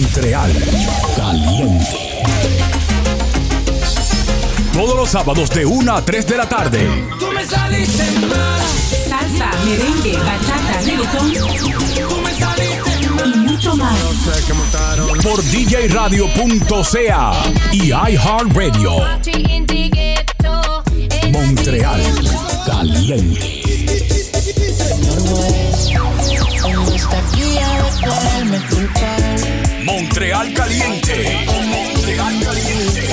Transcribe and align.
Montreal 0.00 0.50
Caliente. 1.14 2.22
Todos 4.72 4.96
los 4.96 5.10
sábados 5.10 5.50
de 5.50 5.66
1 5.66 5.94
a 5.94 6.02
3 6.02 6.26
de 6.26 6.36
la 6.38 6.48
tarde. 6.48 7.04
Tú 7.18 7.26
me 7.30 7.44
saliste 7.44 8.04
mal. 8.26 8.62
Salsa, 9.06 9.50
merengue, 9.62 10.16
bachata, 10.16 10.80
reggaetón 10.80 11.32
Tú 12.08 12.16
me 12.22 12.34
saliste 12.34 13.08
mal. 13.10 13.34
y 13.34 13.38
mucho 13.40 13.76
más. 13.76 13.98
Por 15.22 15.42
djradio.ca 15.42 17.32
y 17.72 17.88
iHeartRadio. 17.90 18.92
Montreal 21.30 22.02
Caliente. 22.64 23.60
Montreal 30.20 30.52
Caliente. 30.52 31.46
Montreal 31.46 32.40
Caliente. 32.42 33.08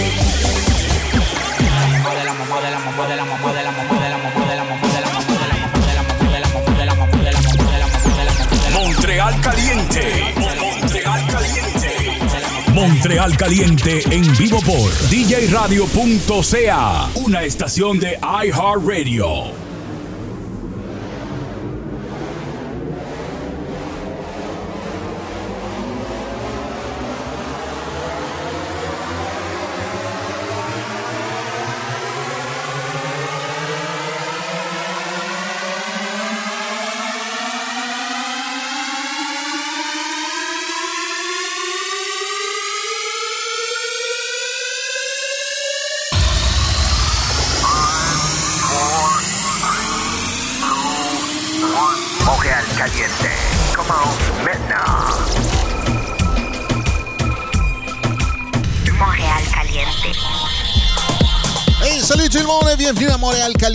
Montreal 8.73 9.39
Caliente. 9.39 10.33
Montreal 10.35 11.27
Caliente. 11.27 11.95
Montreal 12.73 13.37
Caliente 13.37 14.03
en 14.11 14.35
vivo 14.35 14.59
por 14.63 14.91
djradio.ca, 15.09 17.09
una 17.15 17.43
estación 17.43 17.99
de 17.99 18.19
iHeartRadio. 18.21 19.66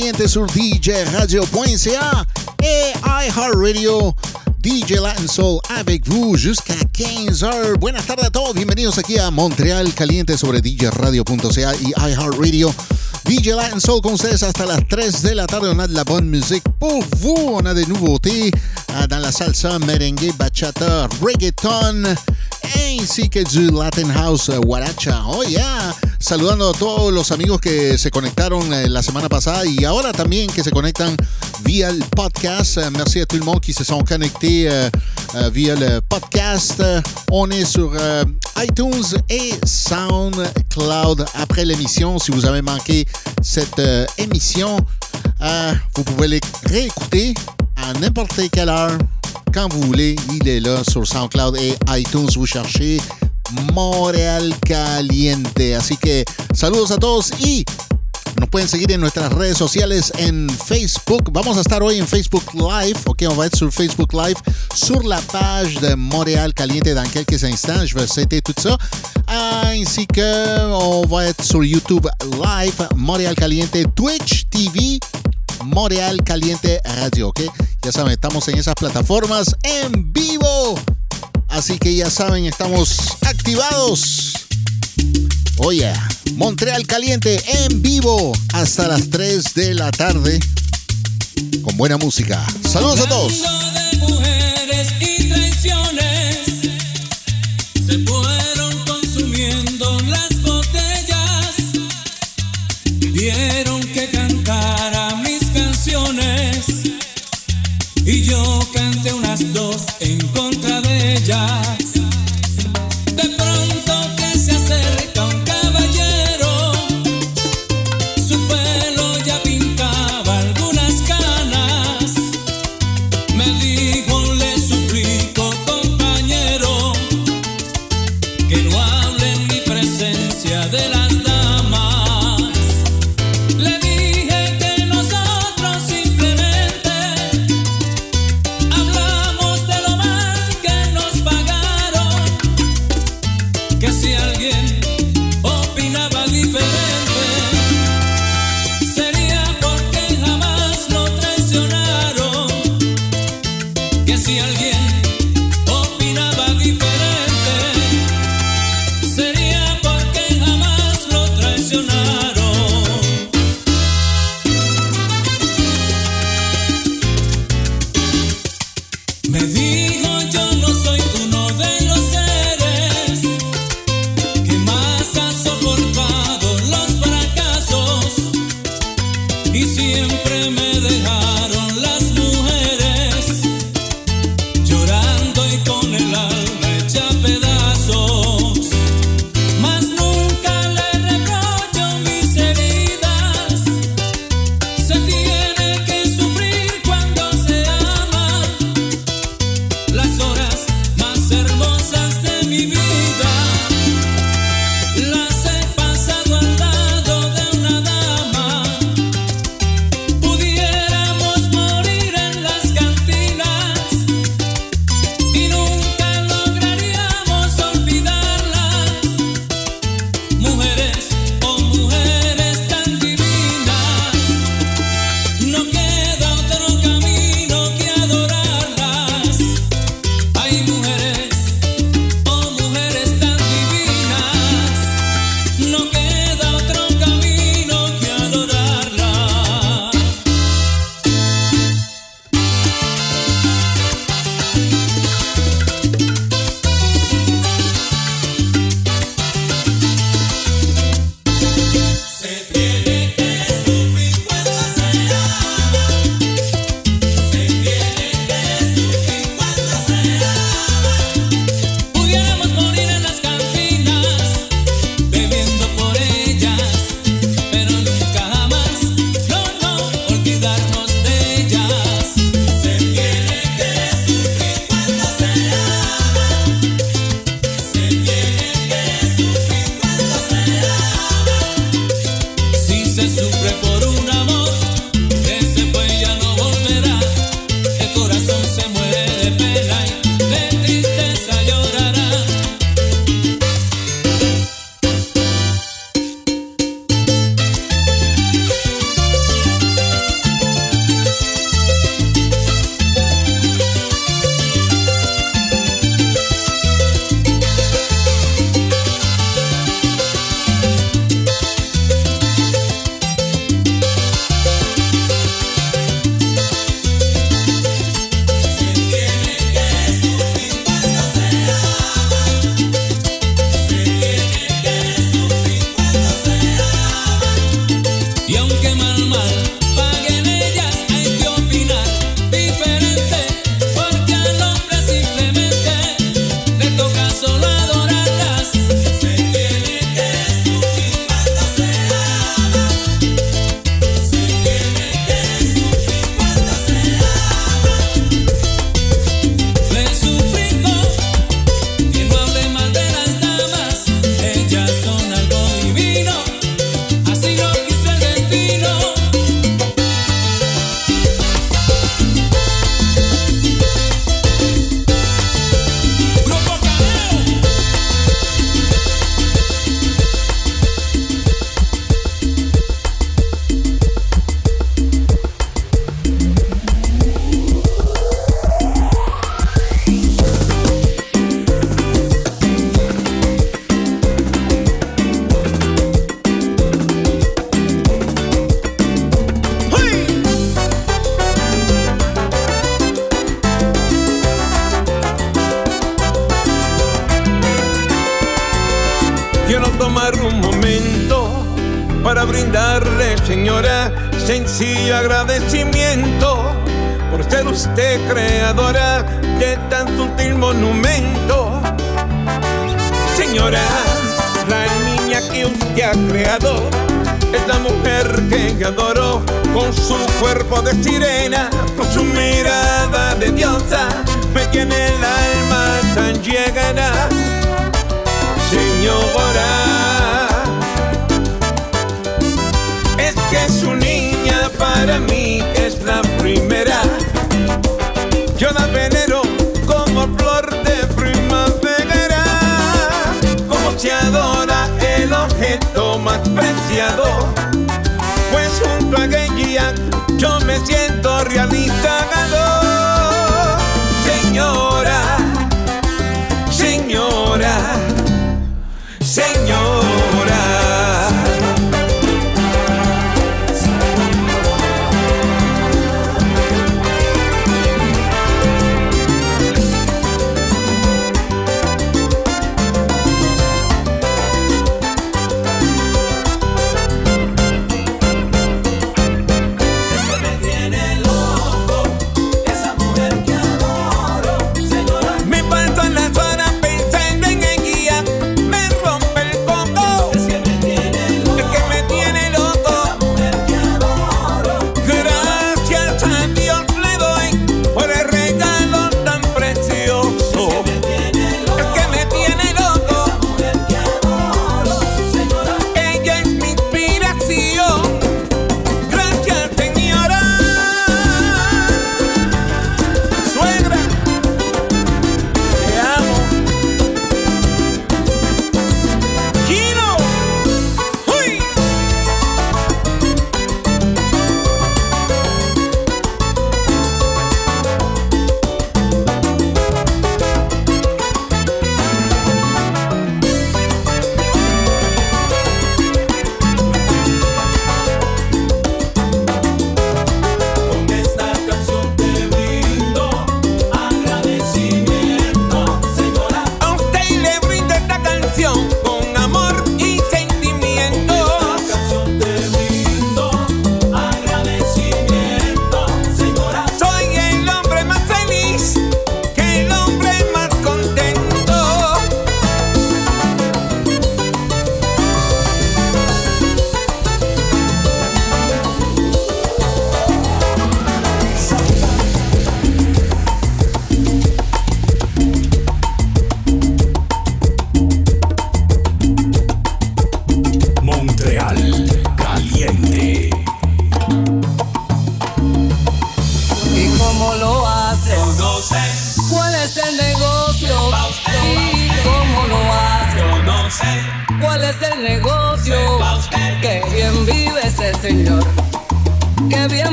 Caliente 0.00 0.28
sur 0.28 0.46
DJRadio.ca 0.46 2.24
et 2.62 2.92
iHeartRadio. 3.04 4.14
DJ 4.62 4.92
Latin 4.92 5.26
Soul 5.26 5.60
avec 5.76 6.08
vous 6.08 6.36
jusqu'à 6.36 6.74
15h. 6.74 7.78
Buenas 7.78 8.06
tardes 8.06 8.24
a 8.24 8.30
todos. 8.30 8.54
Bienvenidos 8.54 8.96
aquí 8.96 9.18
a 9.18 9.30
Montréal 9.30 9.92
Caliente 9.92 10.38
sobre 10.38 10.62
DJRadio.ca 10.62 11.74
y 11.76 11.90
iHeartRadio. 11.90 12.74
DJ 13.26 13.48
Latin 13.54 13.80
Soul 13.80 14.00
con 14.00 14.14
ustedes 14.14 14.42
hasta 14.42 14.64
las 14.64 14.88
3 14.88 15.22
de 15.22 15.34
la 15.34 15.46
tarde. 15.46 15.68
On 15.68 15.78
a 15.78 15.86
de 15.86 15.94
la 15.94 16.04
bonne 16.04 16.30
musique 16.30 16.64
pour 16.78 17.04
vous. 17.18 17.36
On 17.36 17.66
a 17.66 17.74
des 17.74 17.84
nouveautés 17.84 18.50
euh, 18.94 19.06
dans 19.06 19.18
la 19.18 19.32
salsa, 19.32 19.78
merengue, 19.80 20.32
bachata, 20.38 21.08
reggaeton 21.20 22.04
ainsi 22.76 23.28
que 23.28 23.42
du 23.44 23.70
Latin 23.70 24.08
House 24.10 24.48
uh, 24.48 24.60
Guaracha. 24.60 25.22
Oh 25.26 25.42
yeah. 25.42 25.94
Saludando 26.18 26.70
a 26.70 26.72
todos 26.74 27.12
los 27.12 27.32
amigos 27.32 27.60
que 27.60 27.96
se 27.96 28.10
conectaron 28.10 28.72
eh, 28.74 28.88
la 28.88 29.02
semana 29.02 29.28
pasada 29.28 29.64
y 29.64 29.84
ahora 29.84 30.12
también 30.12 30.50
que 30.50 30.62
se 30.62 30.70
conectan 30.70 31.16
via 31.64 31.88
el 31.88 32.04
podcast. 32.14 32.78
Euh, 32.78 32.90
merci 32.90 33.20
à 33.20 33.26
tout 33.26 33.36
le 33.36 33.44
monde 33.44 33.60
qui 33.60 33.72
se 33.72 33.84
sont 33.84 34.02
connectés 34.04 34.68
via 35.52 35.74
le 35.76 36.00
podcast. 36.00 36.82
On 37.30 37.50
est 37.50 37.64
sur 37.64 37.92
iTunes 38.58 39.18
et 39.28 39.54
SoundCloud 39.64 41.24
après 41.34 41.64
l'émission. 41.64 42.18
Si 42.18 42.30
vous 42.32 42.44
avez 42.44 42.62
manqué 42.62 43.06
cette 43.42 43.80
émission, 44.18 44.76
vous 45.94 46.04
pouvez 46.04 46.28
les 46.28 46.40
réécouter 46.64 47.34
à 47.76 47.92
n'importe 47.94 48.40
quelle 48.52 48.68
heure 48.68 48.98
quand 49.52 49.72
vous 49.72 49.82
voulez, 49.82 50.16
il 50.32 50.48
est 50.48 50.60
là 50.60 50.82
sur 50.88 51.06
SoundCloud 51.06 51.56
et 51.56 51.74
iTunes. 51.96 52.28
Vous 52.36 52.46
cherchez 52.46 53.00
Montreal 53.72 54.52
Caliente. 54.64 55.60
Así 55.76 55.96
que 55.96 56.24
saludos 56.52 56.90
a 56.90 56.98
todos 56.98 57.30
y 57.40 57.64
nos 58.38 58.48
pueden 58.48 58.68
seguir 58.68 58.92
en 58.92 59.00
nuestras 59.00 59.32
redes 59.32 59.56
sociales 59.56 60.12
en 60.18 60.48
Facebook. 60.48 61.30
Vamos 61.32 61.58
a 61.58 61.60
estar 61.60 61.82
hoy 61.82 62.00
en 62.00 62.06
Facebook 62.06 62.44
Live. 62.54 62.96
Ok, 63.06 63.24
on 63.28 63.34
va 63.34 63.46
être 63.46 63.56
sur 63.56 63.72
Facebook 63.72 64.12
Live 64.12 64.36
sur 64.74 65.02
la 65.02 65.20
page 65.32 65.74
de 65.76 65.94
Montréal 65.94 66.54
Caliente 66.54 66.88
dans 66.88 67.08
quelques 67.08 67.42
instants. 67.44 67.84
Je 67.84 67.94
vais 67.94 68.06
citer 68.06 68.40
tout 68.40 68.54
ça. 68.58 68.76
Ainsi 69.66 70.06
que 70.06 70.72
on 70.72 71.06
va 71.06 71.26
être 71.26 71.42
sur 71.42 71.64
YouTube 71.64 72.06
Live, 72.42 72.88
Montréal 72.96 73.34
Caliente, 73.34 73.76
Twitch 73.94 74.44
TV. 74.50 75.00
Montreal 75.64 76.22
Caliente 76.24 76.80
Radio, 76.84 77.28
¿ok? 77.28 77.40
Ya 77.82 77.92
saben, 77.92 78.12
estamos 78.12 78.46
en 78.48 78.58
esas 78.58 78.74
plataformas 78.74 79.56
en 79.62 80.12
vivo. 80.12 80.78
Así 81.48 81.78
que 81.78 81.94
ya 81.94 82.10
saben, 82.10 82.46
estamos 82.46 82.96
activados. 83.22 84.46
Oye, 85.58 85.92
Montreal 86.34 86.86
Caliente 86.86 87.42
en 87.64 87.82
vivo 87.82 88.32
hasta 88.52 88.88
las 88.88 89.10
3 89.10 89.54
de 89.54 89.74
la 89.74 89.90
tarde 89.90 90.40
con 91.62 91.76
buena 91.76 91.96
música. 91.96 92.44
Saludos 92.62 93.00
a 93.00 93.08
todos. 93.08 93.60
Y 108.04 108.22
yo 108.22 108.60
canté 108.72 109.12
unas 109.12 109.52
dos 109.52 109.86
en 110.00 110.18
contra 110.28 110.80
de 110.80 111.14
ellas. 111.14 111.92
De 113.14 113.28
pronto 113.36 113.92
que 114.16 114.38
se 114.38 114.52
acerca 114.52 115.24
un 115.26 115.42
caballero, 115.42 116.72
su 118.16 118.38
pelo 118.48 119.18
ya 119.24 119.42
pintaba 119.42 120.38
algunas 120.38 121.02
canas. 121.02 122.14
Me 123.34 123.46
dijo, 123.58 124.34
le 124.34 124.58
suplico, 124.58 125.50
compañero, 125.66 126.92
que 128.48 128.62
no 128.62 128.80
hable 128.80 129.32
en 129.32 129.46
mi 129.48 129.60
presencia 129.60 130.66
de 130.68 130.88
las 130.88 131.09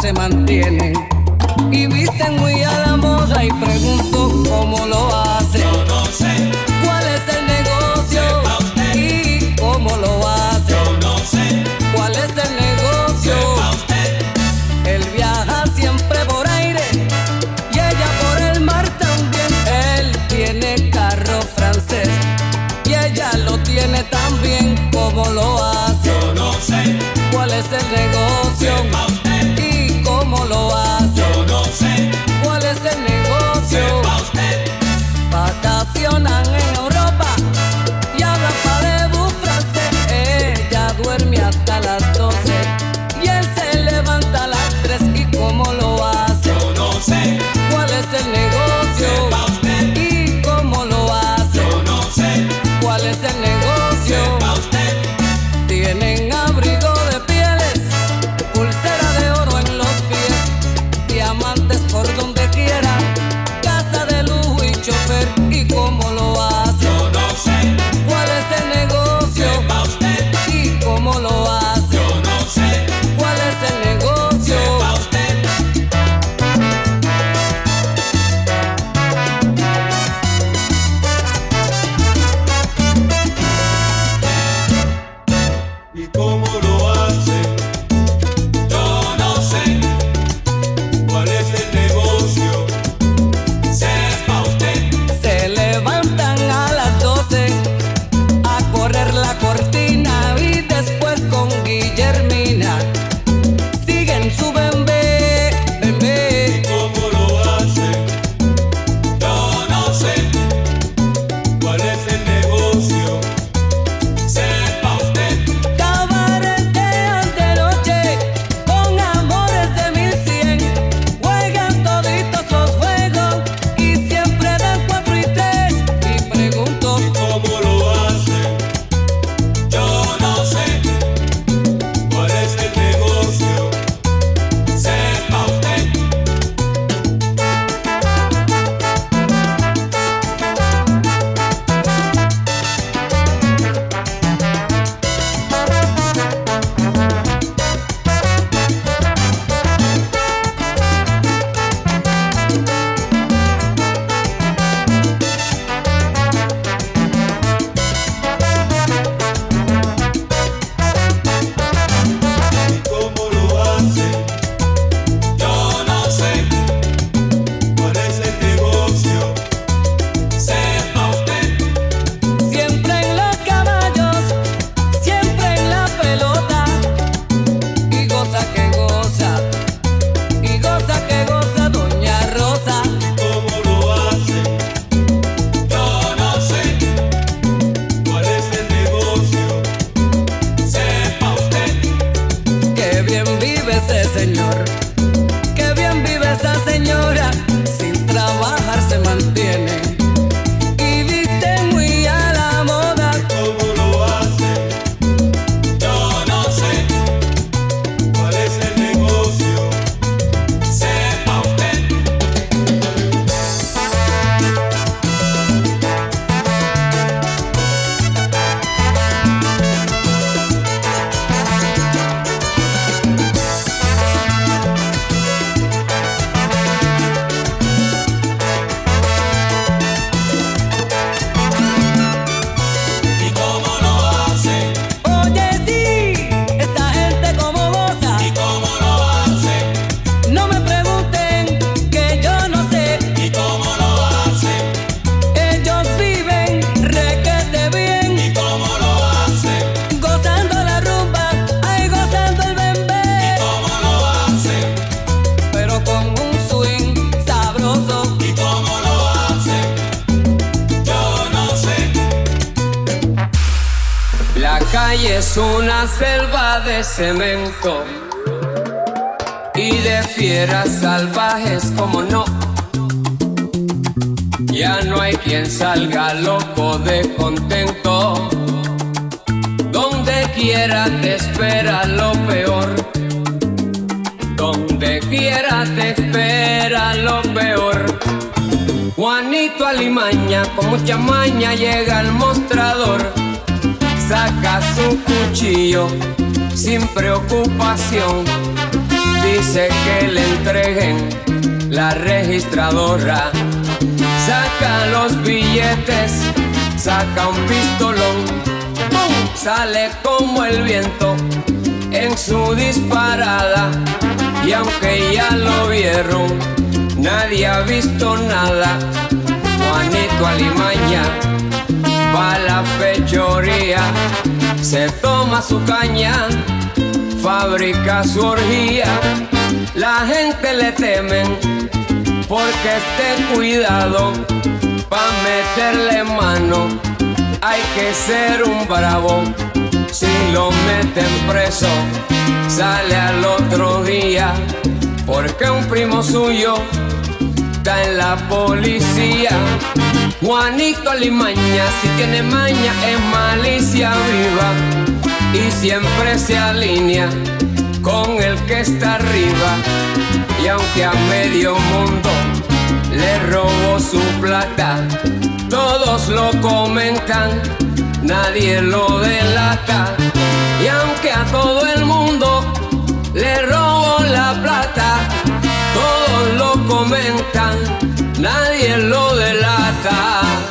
se 0.00 0.12
mantiene 0.12 0.92
y 1.70 1.86
visten 1.86 2.36
muy 2.38 2.62
a 2.62 2.86
la 2.86 2.96
moda 2.96 3.44
y 3.44 3.50
pregunto 3.50 4.42
cómo 4.48 4.86
lo 4.86 5.14
hacen. 5.14 5.62
Yo 5.62 5.84
no 5.86 6.04
sé. 6.06 6.50
¿Cuál 6.84 7.04
es 7.08 7.22
el 7.36 7.46
negocio? 7.46 8.22
Usted. 8.60 8.94
Y 8.94 9.54
cómo 9.56 9.96
lo 9.96 10.28
hacen. 10.28 10.76
Yo 10.76 11.08
no 11.08 11.18
sé. 11.18 11.64
¿Cuál 11.94 12.12
es 12.12 12.30
el 12.30 12.56
negocio? 12.56 13.34
Usted. 13.70 14.24
Él 14.86 15.04
viaja 15.14 15.64
siempre 15.74 16.24
por 16.26 16.46
aire 16.48 16.84
y 17.72 17.78
ella 17.78 18.08
por 18.22 18.42
el 18.42 18.60
mar 18.60 18.88
también. 18.98 19.52
Él 19.96 20.12
tiene 20.28 20.90
carro 20.90 21.40
francés 21.54 22.08
y 22.84 22.94
ella 22.94 23.32
lo 23.44 23.58
tiene 23.58 24.02
tan 24.04 24.42
bien 24.42 24.90
como 24.92 25.28
lo 25.30 25.64
hace. 25.64 25.71
Aunque 314.62 315.14
ya 315.14 315.30
lo 315.32 315.68
vieron, 315.68 316.38
nadie 316.96 317.46
ha 317.46 317.60
visto 317.62 318.16
nada. 318.16 318.78
Juanito 319.58 320.26
Alimaña 320.26 321.02
va 322.14 322.34
a 322.34 322.38
la 322.38 322.62
fechoría, 322.78 323.80
se 324.60 324.88
toma 325.00 325.42
su 325.42 325.62
caña, 325.64 326.28
fabrica 327.22 328.04
su 328.04 328.20
orgía. 328.24 328.86
La 329.74 330.06
gente 330.06 330.54
le 330.54 330.72
temen 330.72 331.26
porque 332.28 332.70
esté 332.82 333.34
cuidado 333.34 334.12
pa' 334.88 335.10
meterle 335.24 336.04
mano. 336.04 336.68
Hay 337.40 337.60
que 337.74 337.92
ser 337.94 338.44
un 338.44 338.68
bravo. 338.68 339.22
Si 339.90 340.06
lo 340.32 340.50
meten 340.50 341.10
preso, 341.28 341.68
sale 342.56 342.94
al 342.94 343.24
otro 343.24 343.82
día. 343.82 344.34
Porque 345.06 345.48
un 345.50 345.64
primo 345.66 346.02
suyo 346.02 346.54
está 347.52 347.82
en 347.84 347.98
la 347.98 348.16
policía. 348.28 349.30
Juanito 350.20 350.90
Alimaña, 350.90 351.64
si 351.80 351.88
tiene 351.96 352.22
maña, 352.22 352.72
es 352.86 353.00
malicia 353.10 353.92
viva. 354.10 354.50
Y 355.32 355.50
siempre 355.50 356.18
se 356.18 356.36
alinea 356.36 357.08
con 357.80 358.22
el 358.22 358.36
que 358.46 358.60
está 358.60 358.96
arriba. 358.96 359.50
Y 360.42 360.48
aunque 360.48 360.84
a 360.84 360.92
medio 361.08 361.54
mundo 361.54 362.10
le 362.94 363.18
robó 363.30 363.78
su 363.78 364.00
plata, 364.20 364.86
todos 365.48 366.08
lo 366.08 366.30
comentan, 366.40 367.30
nadie 368.02 368.60
lo 368.60 369.00
delata. 369.00 369.94
Y 370.62 370.66
aunque 370.68 371.10
a 371.10 371.24
todo 371.26 371.66
el 371.66 371.84
mundo 371.84 372.44
le 373.14 373.42
robó 373.42 373.98
la 374.04 374.34
plata, 374.42 374.98
todos 375.74 376.34
lo 376.34 376.66
comentan, 376.66 377.56
nadie 378.18 378.76
lo 378.78 379.16
delata. 379.16 380.41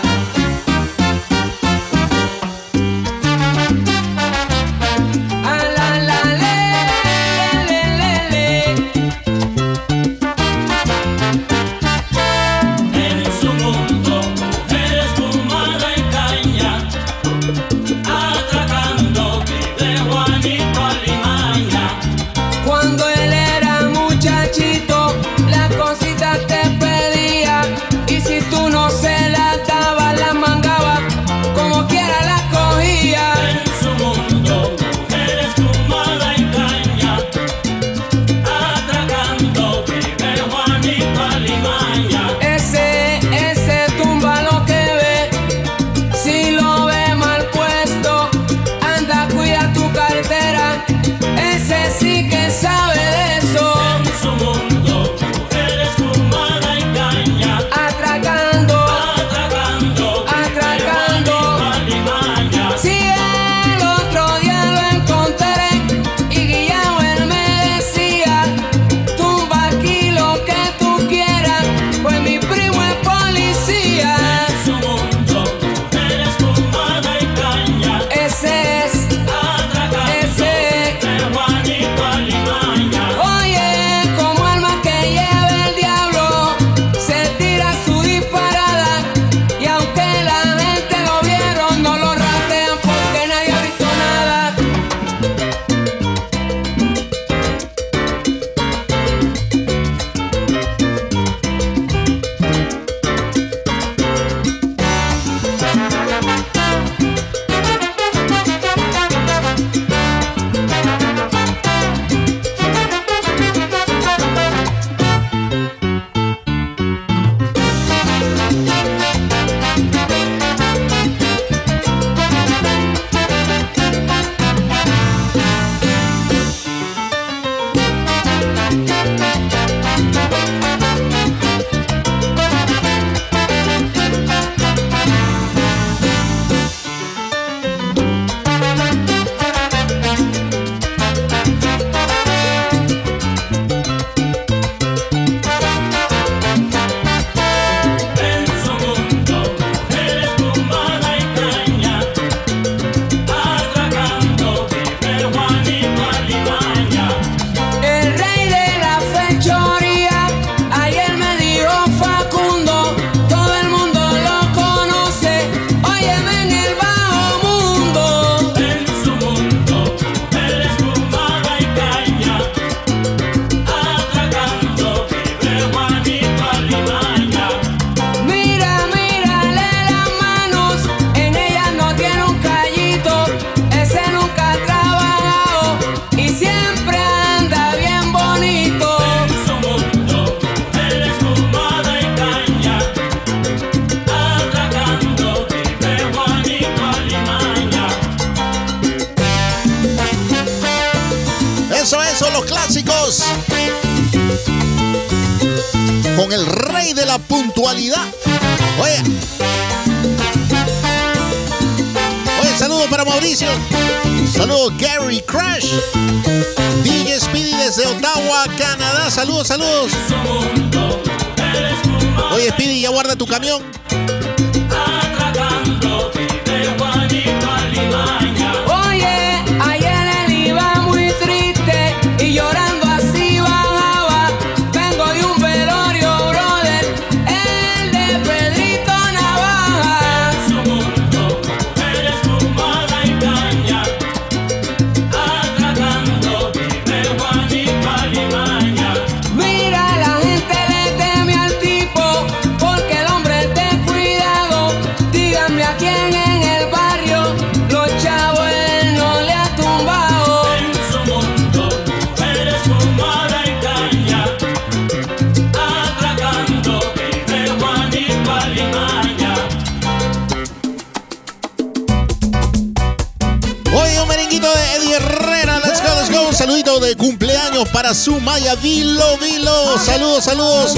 De 276.80 276.96
cumpleaños 276.96 277.68
para 277.70 277.94
su 277.94 278.20
Maya 278.22 278.56
Vilo 278.56 279.18
Vilo. 279.18 279.78
Saludos, 279.78 280.24
saludos. 280.24 280.74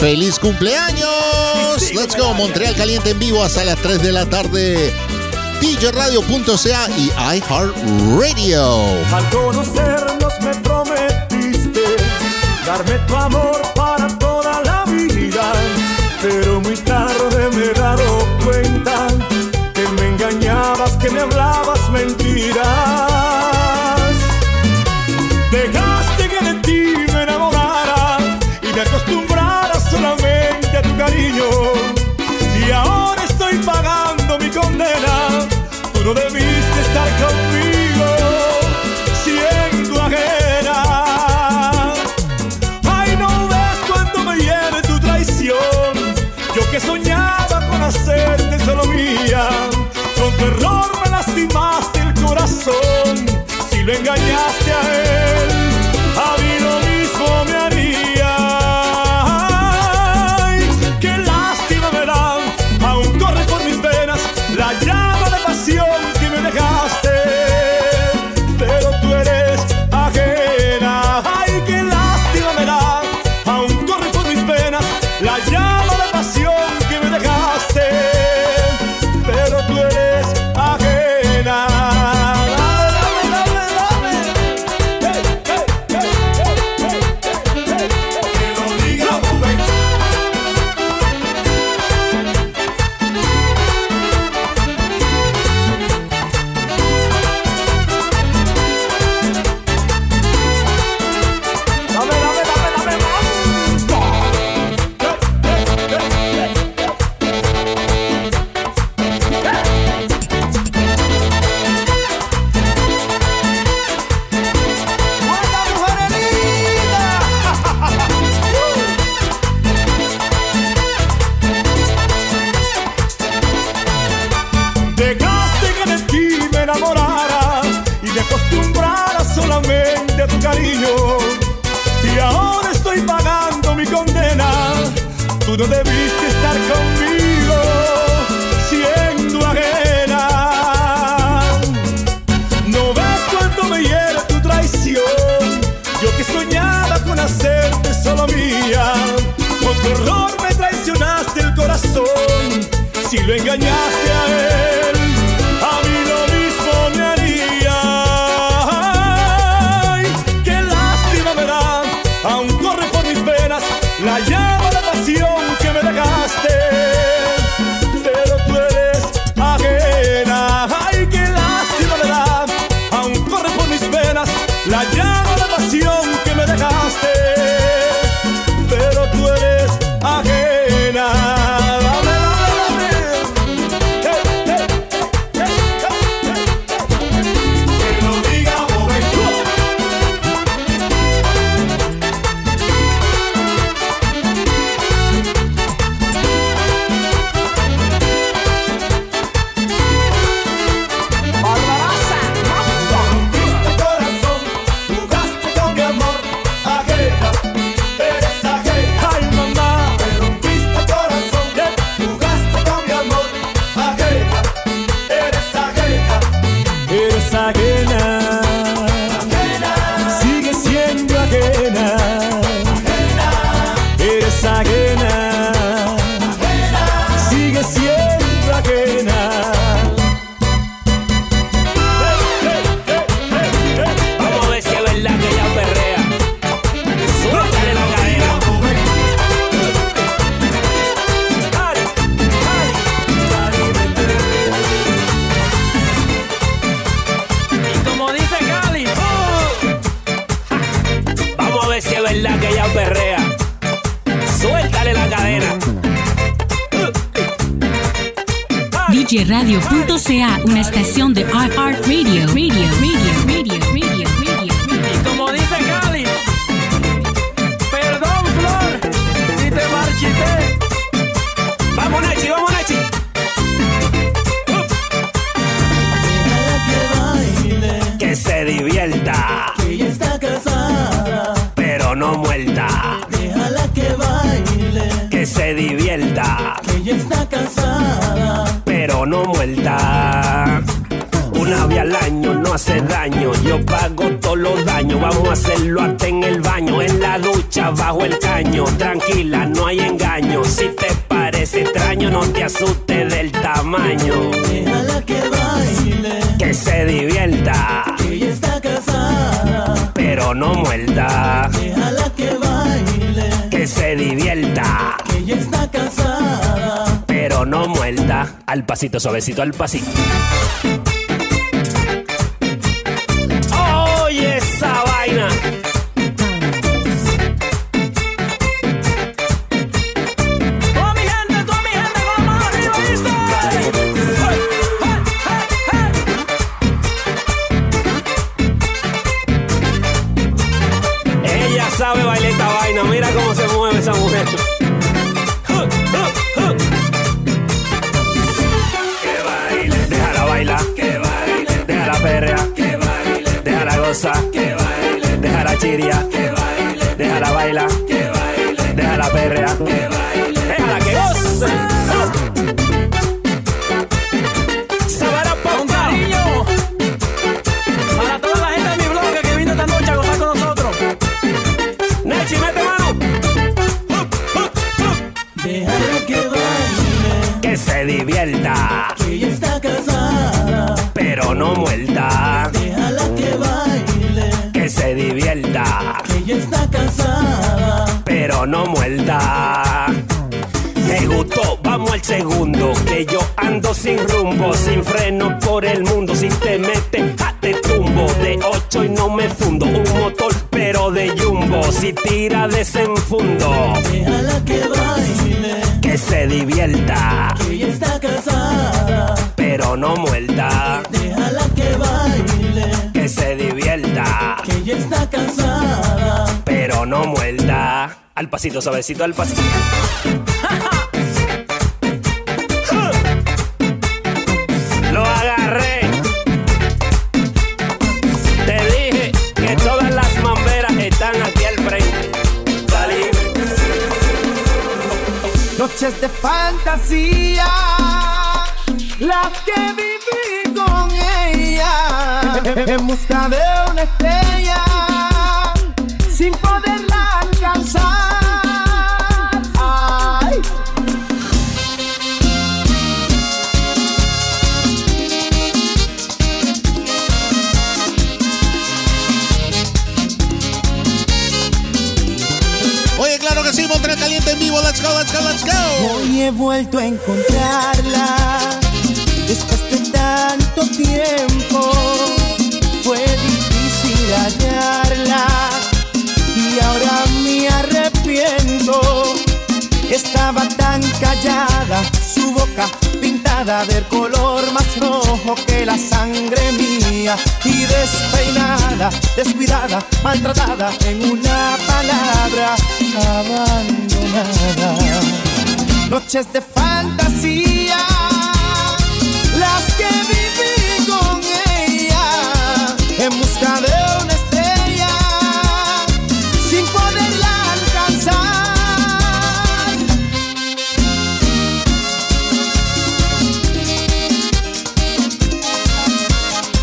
¡Feliz 0.00 0.38
cumpleaños! 0.38 1.92
Let's 1.94 2.16
go, 2.16 2.34
Montreal 2.34 2.74
Caliente 2.74 3.10
en 3.10 3.18
vivo 3.18 3.42
hasta 3.44 3.64
las 3.64 3.78
3 3.78 4.02
de 4.02 4.12
la 4.12 4.26
tarde. 4.26 4.92
DJRadio.ca 5.60 6.88
y 6.98 7.10
iHeartRadio. 7.36 8.82
Al 9.14 9.30
conocernos 9.30 10.34
me 10.42 10.54
prometiste 10.56 11.84
darme 12.66 12.98
tu 13.06 13.16
amor 13.16 13.62
para 13.74 14.08
toda 14.18 14.62
la 14.64 14.84
vida, 14.84 15.52
pero 16.20 16.60
muy 16.60 16.76
tarde 16.76 17.48
me 17.52 17.66
he 17.66 18.25
Tranquila, 298.64 299.44
no 299.46 299.66
hay 299.66 299.80
engaño. 299.80 300.42
Si 300.44 300.68
te 300.68 300.86
parece 301.08 301.62
extraño, 301.62 302.10
no 302.10 302.20
te 302.20 302.44
asustes 302.44 303.12
del 303.12 303.30
tamaño. 303.30 304.30
déjala 304.48 305.02
que 305.04 305.20
baile. 305.28 306.20
Que 306.38 306.54
se 306.54 306.84
divierta, 306.86 307.84
Ella 308.10 308.30
está 308.30 308.60
casada, 308.60 309.92
pero 309.94 310.34
no 310.34 310.54
muerta. 310.54 311.50
déjala 311.52 312.10
que 312.16 312.30
baile. 312.34 313.30
Que 313.50 313.66
se 313.66 313.94
divierta, 313.96 314.96
Ella 315.16 315.34
está 315.36 315.70
casada, 315.70 317.02
pero 317.06 317.44
no 317.44 317.68
muerta. 317.68 318.36
Al 318.46 318.64
pasito, 318.64 318.98
suavecito, 319.00 319.42
al 319.42 319.52
pasito. 319.52 319.90
Al 418.26 418.30
pasito, 418.30 418.60
suavecito, 418.60 419.04
al 419.04 419.14
pasito. 419.14 419.40
Lo 424.92 425.04
agarré. 425.04 425.82
Te 428.44 428.64
dije 428.64 429.12
que 429.36 429.56
todas 429.62 429.94
las 429.94 430.22
mamberas 430.24 430.72
están 430.72 431.22
aquí 431.22 431.44
al 431.44 431.54
frente. 431.54 432.10
Salí. 432.68 433.04
Noches 435.56 436.00
de 436.00 436.08
fantasía, 436.08 437.46
las 438.98 439.38
que 439.44 439.72
viví 439.76 440.52
con 440.52 440.90
ella, 440.90 442.42
en 442.44 442.86
busca 442.88 443.28
de 443.28 443.70
una 443.70 443.82
estrella, 443.82 444.64
sin 446.12 446.34
vivo. 464.46 464.60
Let's 464.62 464.80
go. 464.80 464.96
Hoy 465.90 466.22
he 466.22 466.30
vuelto 466.30 466.78
a 466.78 466.86
encontrarla 466.86 468.58
después 469.26 469.60
de 469.70 469.90
tanto 469.90 470.62
tiempo. 470.70 471.72
Fue 472.82 472.98
difícil 472.98 474.12
hallarla 474.14 475.26
y 476.36 476.58
ahora 476.60 477.04
me 477.24 477.48
arrepiento. 477.48 478.80
Estaba 479.90 480.46
tan 480.48 480.82
callada, 481.00 481.82
su 482.14 482.32
boca 482.32 482.68
pintada 483.00 483.64
del 483.64 483.84
color 483.84 484.50
más 484.52 484.76
rojo 484.78 485.34
que 485.46 485.64
la 485.64 485.78
sangre 485.78 486.52
mía 486.52 487.16
y 487.44 487.64
despeinada, 487.64 488.90
descuidada, 489.16 489.84
maltratada 490.02 490.70
en 490.86 491.10
una 491.10 491.56
palabra 491.66 492.56
abandonada. 493.08 493.95
Noches 495.90 496.32
de 496.32 496.40
fantasía, 496.40 497.76
las 499.38 499.62
que 499.76 499.88
viví 500.08 500.86
con 500.86 501.20
ella 501.58 502.06
en 502.98 503.20
busca 503.20 503.60
de 503.60 503.74
una 504.02 504.14
estrella 504.14 504.88
sin 506.48 506.64
poderla 506.68 507.52
alcanzar. 507.52 508.16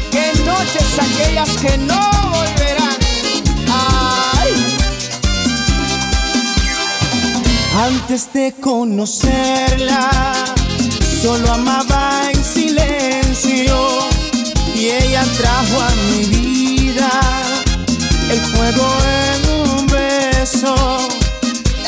Qué 0.09 0.33
noches 0.43 0.99
aquellas 0.99 1.49
que 1.57 1.77
no 1.77 2.12
Antes 7.85 8.31
de 8.31 8.53
conocerla, 8.61 10.09
solo 11.21 11.51
amaba 11.51 12.31
en 12.31 12.41
silencio 12.41 13.75
y 14.73 14.85
ella 14.85 15.25
trajo 15.37 15.81
a 15.81 15.89
mi 16.07 16.23
vida 16.27 17.11
el 18.31 18.39
fuego 18.39 18.87
en 19.33 19.69
un 19.69 19.87
beso. 19.87 21.09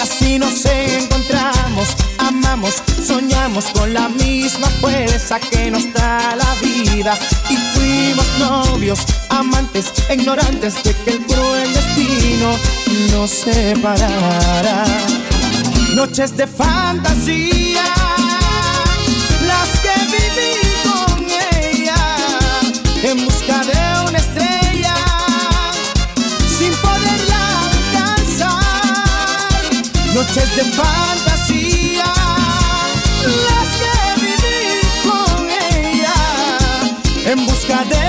Así 0.02 0.38
nos 0.38 0.66
encontramos, 0.66 1.88
amamos, 2.18 2.84
soñamos 3.02 3.64
con 3.68 3.94
la 3.94 4.10
misma 4.10 4.68
fuerza 4.82 5.40
que 5.40 5.72
nos 5.72 5.94
da 5.94 6.36
la 6.36 6.56
vida. 6.62 7.18
Y 7.50 7.56
fuimos 7.56 8.26
novios, 8.38 9.00
amantes, 9.30 9.94
ignorantes 10.14 10.84
de 10.84 10.94
que 10.94 11.12
el 11.12 11.26
cruel 11.26 11.74
destino 11.74 12.52
nos 13.14 13.32
separara 13.32 14.84
noches 15.96 16.36
de 16.36 16.46
fantasía, 16.46 17.86
las 19.48 19.70
que 19.84 19.96
viví 20.14 20.54
con 20.84 21.24
ella 21.64 21.96
en 23.02 23.24
busca 23.24 23.64
de 23.64 24.10
una 24.10 24.18
estrella, 24.18 24.96
sin 26.58 26.74
poderla 26.86 27.44
alcanzar, 27.72 28.52
noches 30.14 30.56
de 30.58 30.64
fantasía, 30.66 32.14
las 33.48 33.68
que 33.80 33.96
viví 34.26 34.82
con 35.08 35.50
ella 35.50 36.18
en 37.26 37.46
busca 37.46 37.86
de 37.86 38.05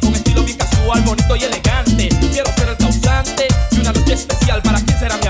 con 0.00 0.14
estilo 0.14 0.42
bien 0.42 0.58
casual, 0.58 1.02
bonito 1.02 1.36
y 1.36 1.44
elegante. 1.44 2.08
Quiero 2.32 2.52
ser 2.56 2.68
el 2.68 2.76
causante 2.76 3.48
de 3.70 3.80
una 3.80 3.92
noche 3.92 4.12
especial 4.14 4.60
para 4.62 4.80
quien 4.80 4.98
será 4.98 5.16
mi 5.16 5.25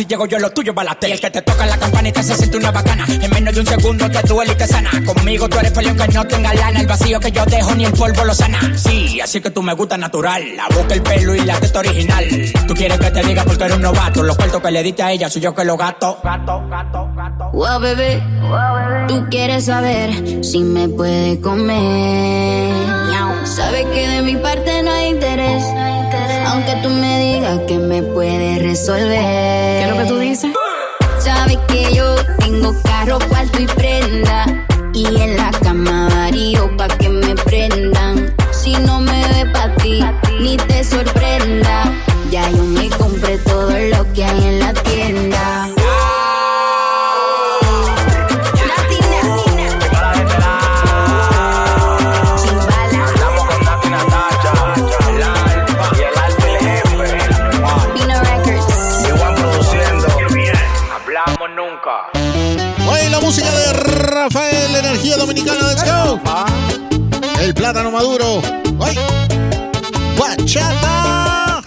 si 0.00 0.06
llego 0.06 0.24
yo 0.24 0.38
lo 0.38 0.50
tuyo 0.50 0.72
balate. 0.72 1.10
Y 1.10 1.12
el 1.12 1.20
que 1.20 1.30
te 1.30 1.42
toca 1.42 1.66
la 1.66 1.76
campanita 1.76 2.22
se 2.22 2.34
siente 2.34 2.56
una 2.56 2.70
bacana. 2.70 3.04
En 3.08 3.30
menos 3.30 3.54
de 3.54 3.60
un 3.60 3.66
segundo 3.66 4.10
te 4.10 4.22
duele 4.26 4.52
y 4.52 4.56
te 4.56 4.66
sana. 4.66 4.90
Conmigo 5.04 5.48
tú 5.48 5.58
eres 5.58 5.74
feliz 5.74 5.92
que 5.92 6.08
no 6.08 6.26
tenga 6.26 6.54
lana. 6.54 6.80
El 6.80 6.86
vacío 6.86 7.20
que 7.20 7.30
yo 7.30 7.44
dejo 7.44 7.74
ni 7.74 7.84
el 7.84 7.92
polvo 7.92 8.24
lo 8.24 8.34
sana. 8.34 8.60
Sí, 8.76 9.20
así 9.20 9.40
que 9.42 9.50
tú 9.50 9.62
me 9.62 9.74
gusta 9.74 9.98
natural. 9.98 10.42
La 10.56 10.66
boca, 10.74 10.94
el 10.94 11.02
pelo 11.02 11.34
y 11.34 11.40
la 11.40 11.60
teta 11.60 11.80
original. 11.80 12.24
Tú 12.66 12.74
quieres 12.74 12.98
que 12.98 13.10
te 13.10 13.22
diga 13.22 13.44
porque 13.44 13.64
eres 13.64 13.76
un 13.76 13.82
novato. 13.82 14.22
Los 14.22 14.36
cuartos 14.36 14.62
que 14.62 14.70
le 14.70 14.82
diste 14.82 15.02
a 15.02 15.12
ella 15.12 15.28
soy 15.28 15.42
yo 15.42 15.54
que 15.54 15.64
lo 15.64 15.76
gato. 15.76 16.18
Gato, 16.24 16.66
gato, 16.68 17.10
gato. 17.14 17.50
Wow, 17.52 17.80
bebé. 17.80 18.22
Wow, 18.40 19.06
tú 19.06 19.26
quieres 19.30 19.66
saber 19.66 20.42
si 20.42 20.60
me 20.60 20.88
puede 20.88 21.40
comer. 21.40 23.00
Sabes 23.44 23.84
que 23.86 24.06
de 24.06 24.22
mi 24.22 24.36
parte 24.36 24.82
no 24.82 24.92
hay 24.92 25.08
interés. 25.08 25.62
No 25.62 25.80
hay 25.80 26.04
interés. 26.04 26.29
Aunque 26.50 26.74
tú 26.82 26.88
me 26.88 27.20
digas 27.20 27.60
que 27.68 27.78
me 27.78 28.02
puedes 28.02 28.60
resolver. 28.60 29.08
¿Qué 29.08 29.82
es 29.84 29.90
lo 29.90 29.96
que 29.98 30.08
tú 30.08 30.18
dices? 30.18 30.50
Sabes 31.20 31.58
que 31.68 31.94
yo 31.94 32.16
tengo 32.38 32.74
carro, 32.82 33.20
cuarto 33.28 33.62
y 33.62 33.66
prenda. 33.66 34.66
Y 34.92 35.06
en 35.06 35.36
la 35.36 35.52
cama 35.62 36.08
varío 36.08 36.76
pa' 36.76 36.88
que 36.88 37.08
me 37.08 37.36
prendan. 37.36 38.34
Si 38.50 38.72
no 38.72 39.00
me 39.00 39.28
ve 39.28 39.46
pa' 39.52 39.72
ti, 39.76 40.00
pa 40.00 40.20
ti. 40.22 40.34
ni 40.40 40.56
te 40.56 40.82
sorprenda. 40.82 41.92
Ya 42.30 42.50
yo 42.50 42.64
me 42.64 42.90
compré 42.90 43.38
todo 43.38 43.70
lo 43.70 44.12
que 44.12 44.24
hay 44.24 44.44
en 44.48 44.58
la 44.58 44.72
tienda. 44.72 44.89
el 67.50 67.54
plátano 67.54 67.90
maduro. 67.90 68.40
¡Ay! 68.80 68.96
¡Guachata! 70.16 71.62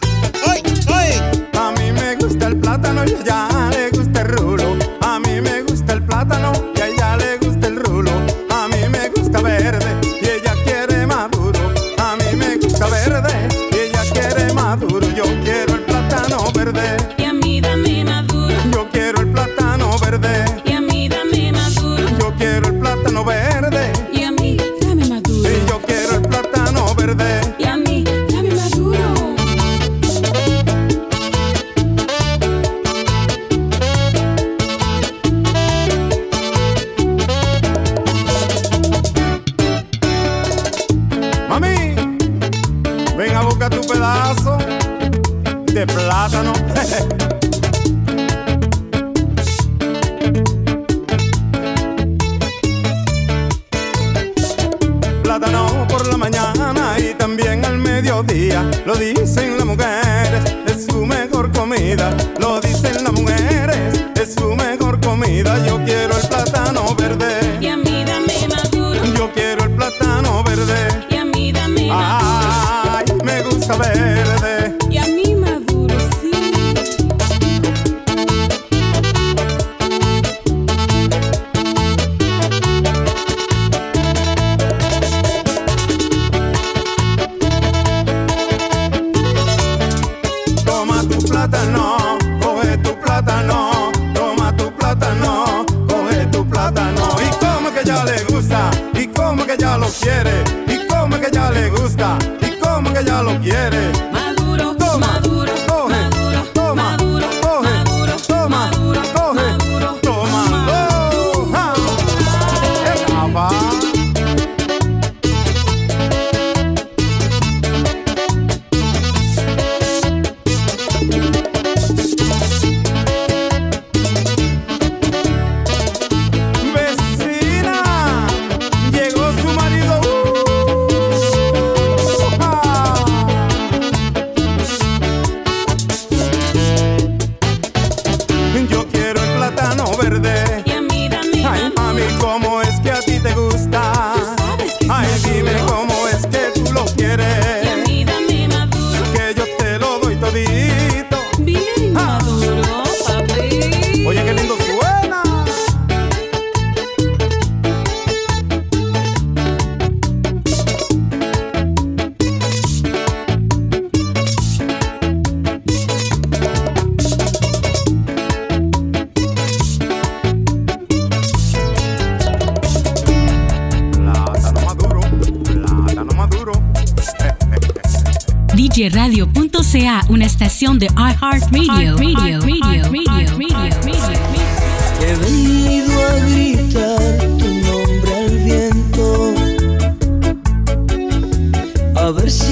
Radio.ca, 178.89 180.05
una 180.09 180.25
estación 180.25 180.79
de 180.79 180.87
iHeartRadio. 180.87 181.97
He 184.99 185.15
venido 185.15 185.93
a 186.01 186.19
gritar 186.29 187.17
tu 187.37 187.47
nombre 187.47 188.15
al 188.15 188.37
viento. 188.39 189.33
A 191.95 192.11
ver 192.11 192.29
si 192.29 192.42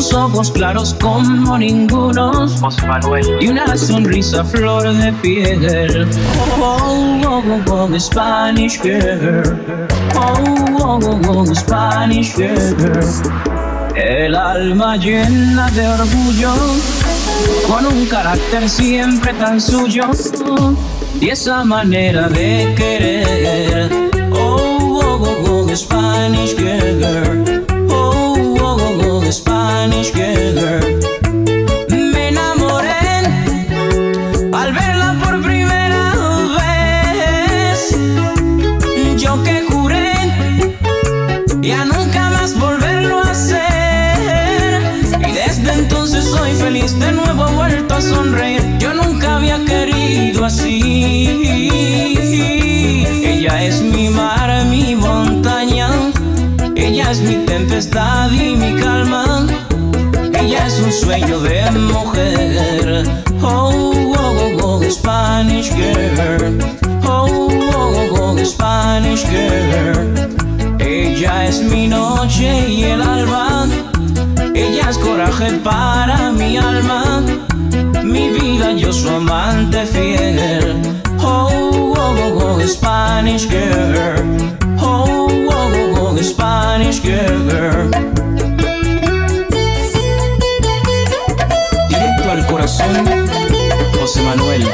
sus 0.00 0.14
ojos 0.14 0.52
claros 0.52 0.94
como 1.00 1.58
ningunos, 1.58 2.62
y 3.40 3.48
una 3.48 3.76
sonrisa 3.76 4.44
flor 4.44 4.92
de 4.92 5.12
piel. 5.14 6.06
Oh, 6.60 7.20
oh, 7.26 7.42
oh, 7.68 7.88
oh, 7.92 7.98
Spanish 7.98 8.80
girl. 8.80 9.58
Oh, 10.14 10.34
oh, 10.80 11.00
oh, 11.02 11.20
oh, 11.28 11.54
Spanish 11.54 12.32
girl. 12.36 12.76
El 13.96 14.36
alma 14.36 14.96
llena 14.96 15.68
de 15.70 15.88
orgullo, 15.88 16.52
con 17.66 17.84
un 17.86 18.06
carácter 18.06 18.68
siempre 18.68 19.32
tan 19.34 19.60
suyo, 19.60 20.10
y 21.20 21.30
esa 21.30 21.64
manera 21.64 22.28
de 22.28 22.72
querer. 22.76 23.90
Oh, 24.30 25.02
oh, 25.02 25.24
oh, 25.24 25.66
oh, 25.66 25.76
Spanish 25.76 26.54
girl. 26.56 27.47
Sonreír. 48.00 48.62
Yo 48.78 48.94
nunca 48.94 49.36
había 49.36 49.58
querido 49.64 50.44
así. 50.44 51.28
Ella 53.24 53.62
es 53.64 53.80
mi 53.82 54.08
mar, 54.08 54.64
mi 54.66 54.94
montaña. 54.94 55.88
Ella 56.76 57.10
es 57.10 57.20
mi 57.20 57.36
tempestad 57.46 58.30
y 58.30 58.56
mi 58.56 58.80
calma. 58.80 59.46
Ella 60.32 60.66
es 60.66 60.80
un 60.80 60.92
sueño 60.92 61.40
de 61.40 61.70
mujer. 61.72 63.04
Oh, 63.42 63.92
oh, 64.16 64.58
oh, 64.62 64.78
oh, 64.80 64.90
Spanish 64.90 65.70
girl. 65.74 66.58
Oh, 67.04 67.48
oh, 67.74 68.10
oh, 68.12 68.20
oh, 68.20 68.44
Spanish 68.44 69.24
girl. 69.28 70.14
Ella 70.78 71.46
es 71.46 71.62
mi 71.62 71.88
noche 71.88 72.68
y 72.68 72.84
el 72.84 73.02
alba. 73.02 73.66
Ella 74.54 74.90
es 74.90 74.98
coraje 74.98 75.52
para 75.64 76.30
mi 76.32 76.56
alma. 76.56 77.22
Mi 78.08 78.30
vida, 78.30 78.72
yo 78.72 78.92
su 78.92 79.08
amante 79.08 79.84
fiel. 79.84 81.02
Oh, 81.20 81.92
oh, 81.94 81.94
oh, 81.96 82.56
oh, 82.56 82.60
Spanish 82.66 83.46
girl. 83.48 84.24
Oh, 84.80 85.28
oh, 85.28 85.72
oh, 85.98 86.14
oh, 86.14 86.22
Spanish 86.22 87.02
girl. 87.02 87.90
Directo 91.88 92.30
al 92.30 92.46
corazón, 92.46 93.04
José 94.00 94.22
Manuel. 94.22 94.64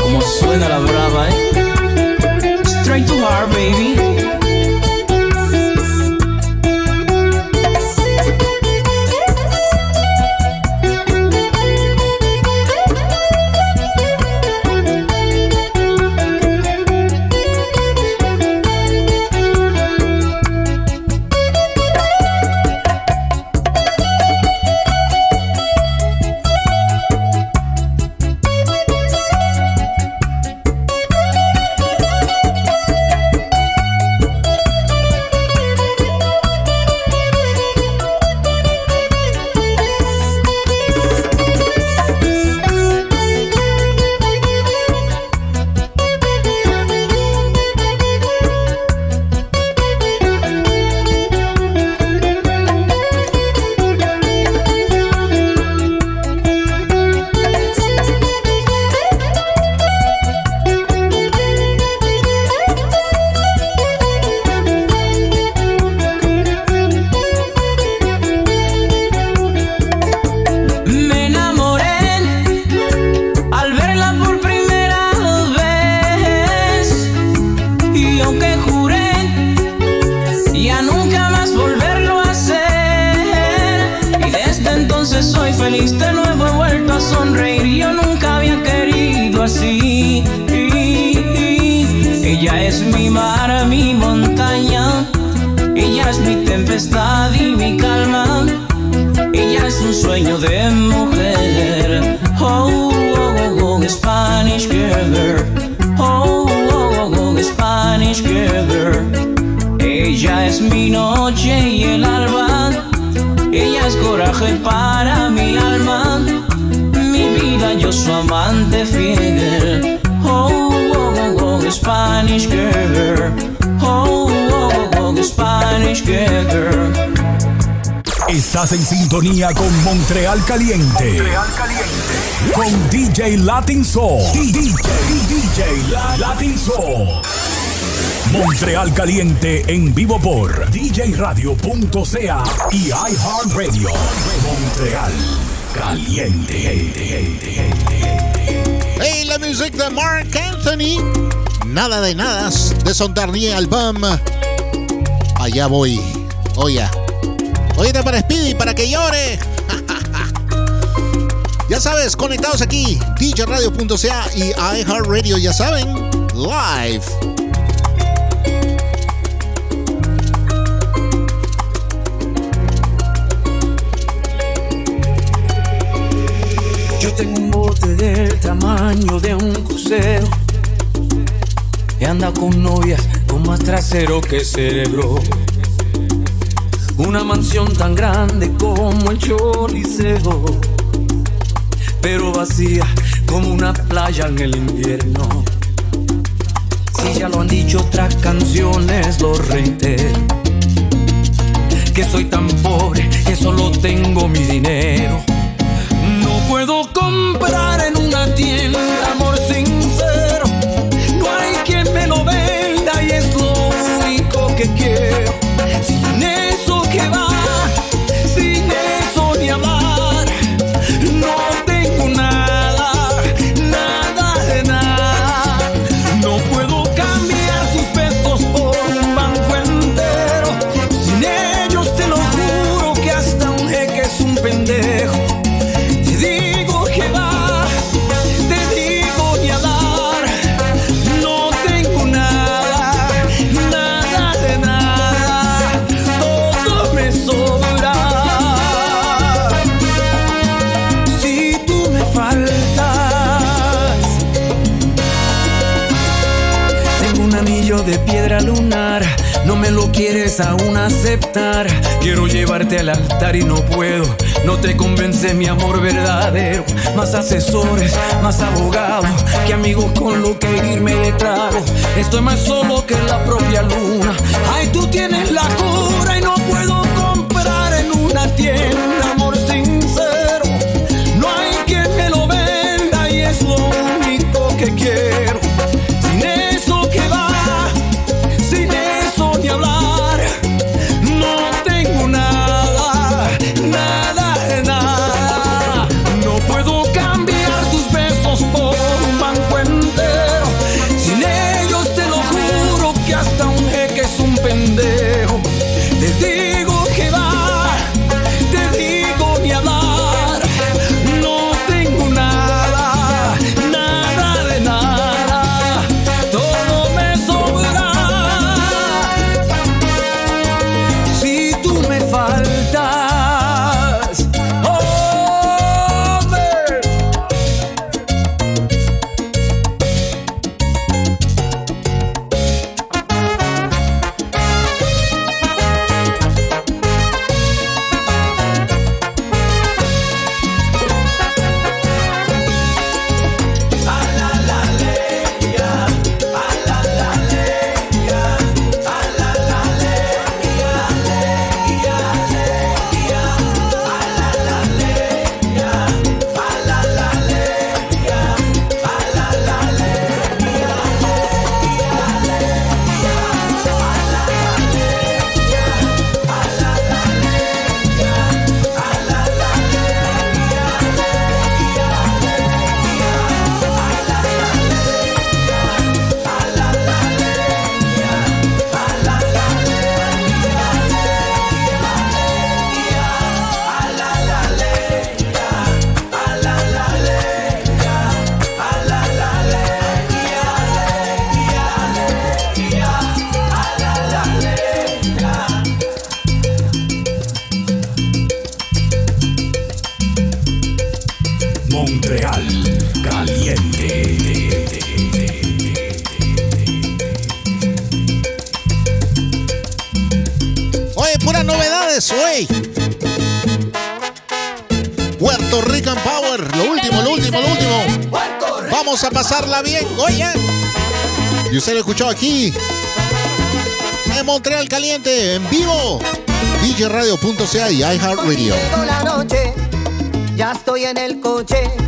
Como 0.00 0.20
suena 0.20 0.68
la 0.68 0.78
brava, 0.80 1.28
eh. 1.30 2.58
Straight 2.64 3.06
to 3.06 3.14
heart, 3.14 3.50
baby. 3.52 4.07
Estás 128.48 128.72
en 128.72 128.82
sintonía 128.82 129.52
con 129.52 129.84
Montreal 129.84 130.42
Caliente. 130.46 131.22
Con 132.54 132.88
DJ 132.88 133.36
Latin 133.36 133.84
Soul. 133.84 134.22
DJ, 134.32 134.72
DJ 135.28 135.82
La- 135.90 136.16
Latin 136.16 136.58
Soul. 136.58 137.20
Montreal 138.32 138.94
Caliente 138.94 139.62
en 139.68 139.94
vivo 139.94 140.18
por 140.18 140.70
djradio.ca 140.70 142.42
y 142.72 142.86
iHeartRadio. 142.86 143.90
Montreal 144.42 145.12
Caliente. 145.74 146.96
Hey, 148.98 149.24
la 149.26 149.38
música 149.38 149.90
de 149.90 149.90
Mark 149.90 150.28
Anthony. 150.34 151.04
Nada 151.66 152.00
de 152.00 152.14
nada 152.14 152.48
de 152.82 152.94
son 152.94 153.12
dernier 153.12 153.56
album. 153.56 153.98
Allá 155.36 155.66
voy. 155.66 156.00
Oye. 156.56 156.88
Oíste 157.78 158.02
para 158.02 158.18
Speedy, 158.18 158.56
para 158.56 158.74
que 158.74 158.90
llore. 158.90 159.38
ya 161.70 161.80
sabes, 161.80 162.16
conectados 162.16 162.60
aquí, 162.60 162.98
djradio.ca 163.20 164.30
y 164.34 164.50
iHeartRadio, 164.80 165.38
ya 165.38 165.52
saben, 165.52 165.86
live. 166.34 167.04
Yo 177.00 177.14
tengo 177.14 177.38
un 177.38 177.50
bote 177.52 177.94
del 177.94 178.40
tamaño 178.40 179.20
de 179.20 179.36
un 179.36 179.52
crucero 179.52 180.26
y 182.00 182.04
anda 182.04 182.32
con 182.32 182.60
novias 182.60 183.00
con 183.28 183.44
más 183.46 183.60
trasero 183.60 184.20
que 184.20 184.44
cerebro. 184.44 185.20
Una 186.98 187.22
mansión 187.22 187.72
tan 187.74 187.94
grande 187.94 188.52
como 188.58 189.12
el 189.12 189.18
Choliseo, 189.18 190.44
pero 192.02 192.32
vacía 192.32 192.84
como 193.24 193.52
una 193.52 193.72
playa 193.72 194.26
en 194.26 194.38
el 194.40 194.56
invierno. 194.56 195.44
Si 197.00 197.20
ya 197.20 197.28
lo 197.28 197.40
han 197.40 197.46
dicho 197.46 197.78
otras 197.78 198.16
canciones, 198.16 199.20
lo 199.20 199.32
reitero. 199.34 200.18
Que 201.94 202.02
soy 202.04 202.24
tan 202.24 202.48
pobre 202.62 203.08
que 203.24 203.36
solo 203.36 203.70
tengo 203.70 204.26
mi 204.26 204.40
dinero. 204.40 205.22
No 206.24 206.48
puedo 206.48 206.92
comprar 206.92 207.80
en 207.86 207.96
una 207.96 208.34
tienda 208.34 209.12
amor 209.12 209.38
sincero. 209.38 210.46
No 211.16 211.26
hay 211.30 211.54
quien 211.64 211.92
me 211.94 212.08
lo 212.08 212.24
venda 212.24 213.02
y 213.04 213.10
es 213.12 213.34
lo 213.36 213.52
único 214.04 214.48
que 214.56 214.64
quiero. 214.74 215.27
Aún 260.36 260.76
aceptar. 260.76 261.66
Quiero 262.02 262.26
llevarte 262.26 262.78
al 262.78 262.90
altar 262.90 263.34
y 263.34 263.44
no 263.44 263.56
puedo. 263.64 264.04
No 264.44 264.58
te 264.58 264.76
convence 264.76 265.32
mi 265.32 265.46
amor 265.46 265.80
verdadero. 265.80 266.64
Más 266.94 267.14
asesores, 267.14 267.94
más 268.22 268.40
abogados 268.42 269.24
que 269.46 269.54
amigos 269.54 269.90
con 269.98 270.20
lo 270.20 270.38
que 270.38 270.48
irme 270.72 270.94
de 270.94 271.12
trago. 271.12 271.64
Estoy 271.96 272.20
más 272.20 272.40
solo 272.40 272.84
que 272.86 272.94
la 273.04 273.24
propia 273.24 273.62
luna. 273.62 274.14
Ay, 274.52 274.68
tú 274.68 274.86
tienes 274.88 275.32
la 275.32 275.48
cura 275.56 276.18
y 276.18 276.20
no 276.20 276.34
puedo 276.34 276.82
comprar 276.94 277.72
en 277.80 277.90
una 277.92 278.26
tienda 278.34 279.12
amor 279.12 279.34
sincero. 279.34 280.44
No 281.16 281.26
hay 281.26 281.54
quien 281.66 281.96
me 281.96 282.10
lo 282.10 282.26
venda 282.26 283.10
y 283.10 283.22
es 283.22 283.40
lo 283.42 283.56
único 283.56 284.54
que 284.58 284.74
quiero. 284.74 285.47
ser 421.68 421.76
escuchado 421.76 422.08
aquí. 422.08 422.50
En 424.18 424.24
Montreal 424.24 424.66
Caliente, 424.70 425.34
en 425.34 425.50
vivo, 425.50 426.00
djradio.ca 426.62 427.70
y 427.70 427.80
iHeartRadio. 427.80 428.54
Noche, 429.04 429.52
ya 430.34 430.52
estoy 430.52 430.84
en 430.84 430.96
el 430.96 431.20
coche. 431.20 431.87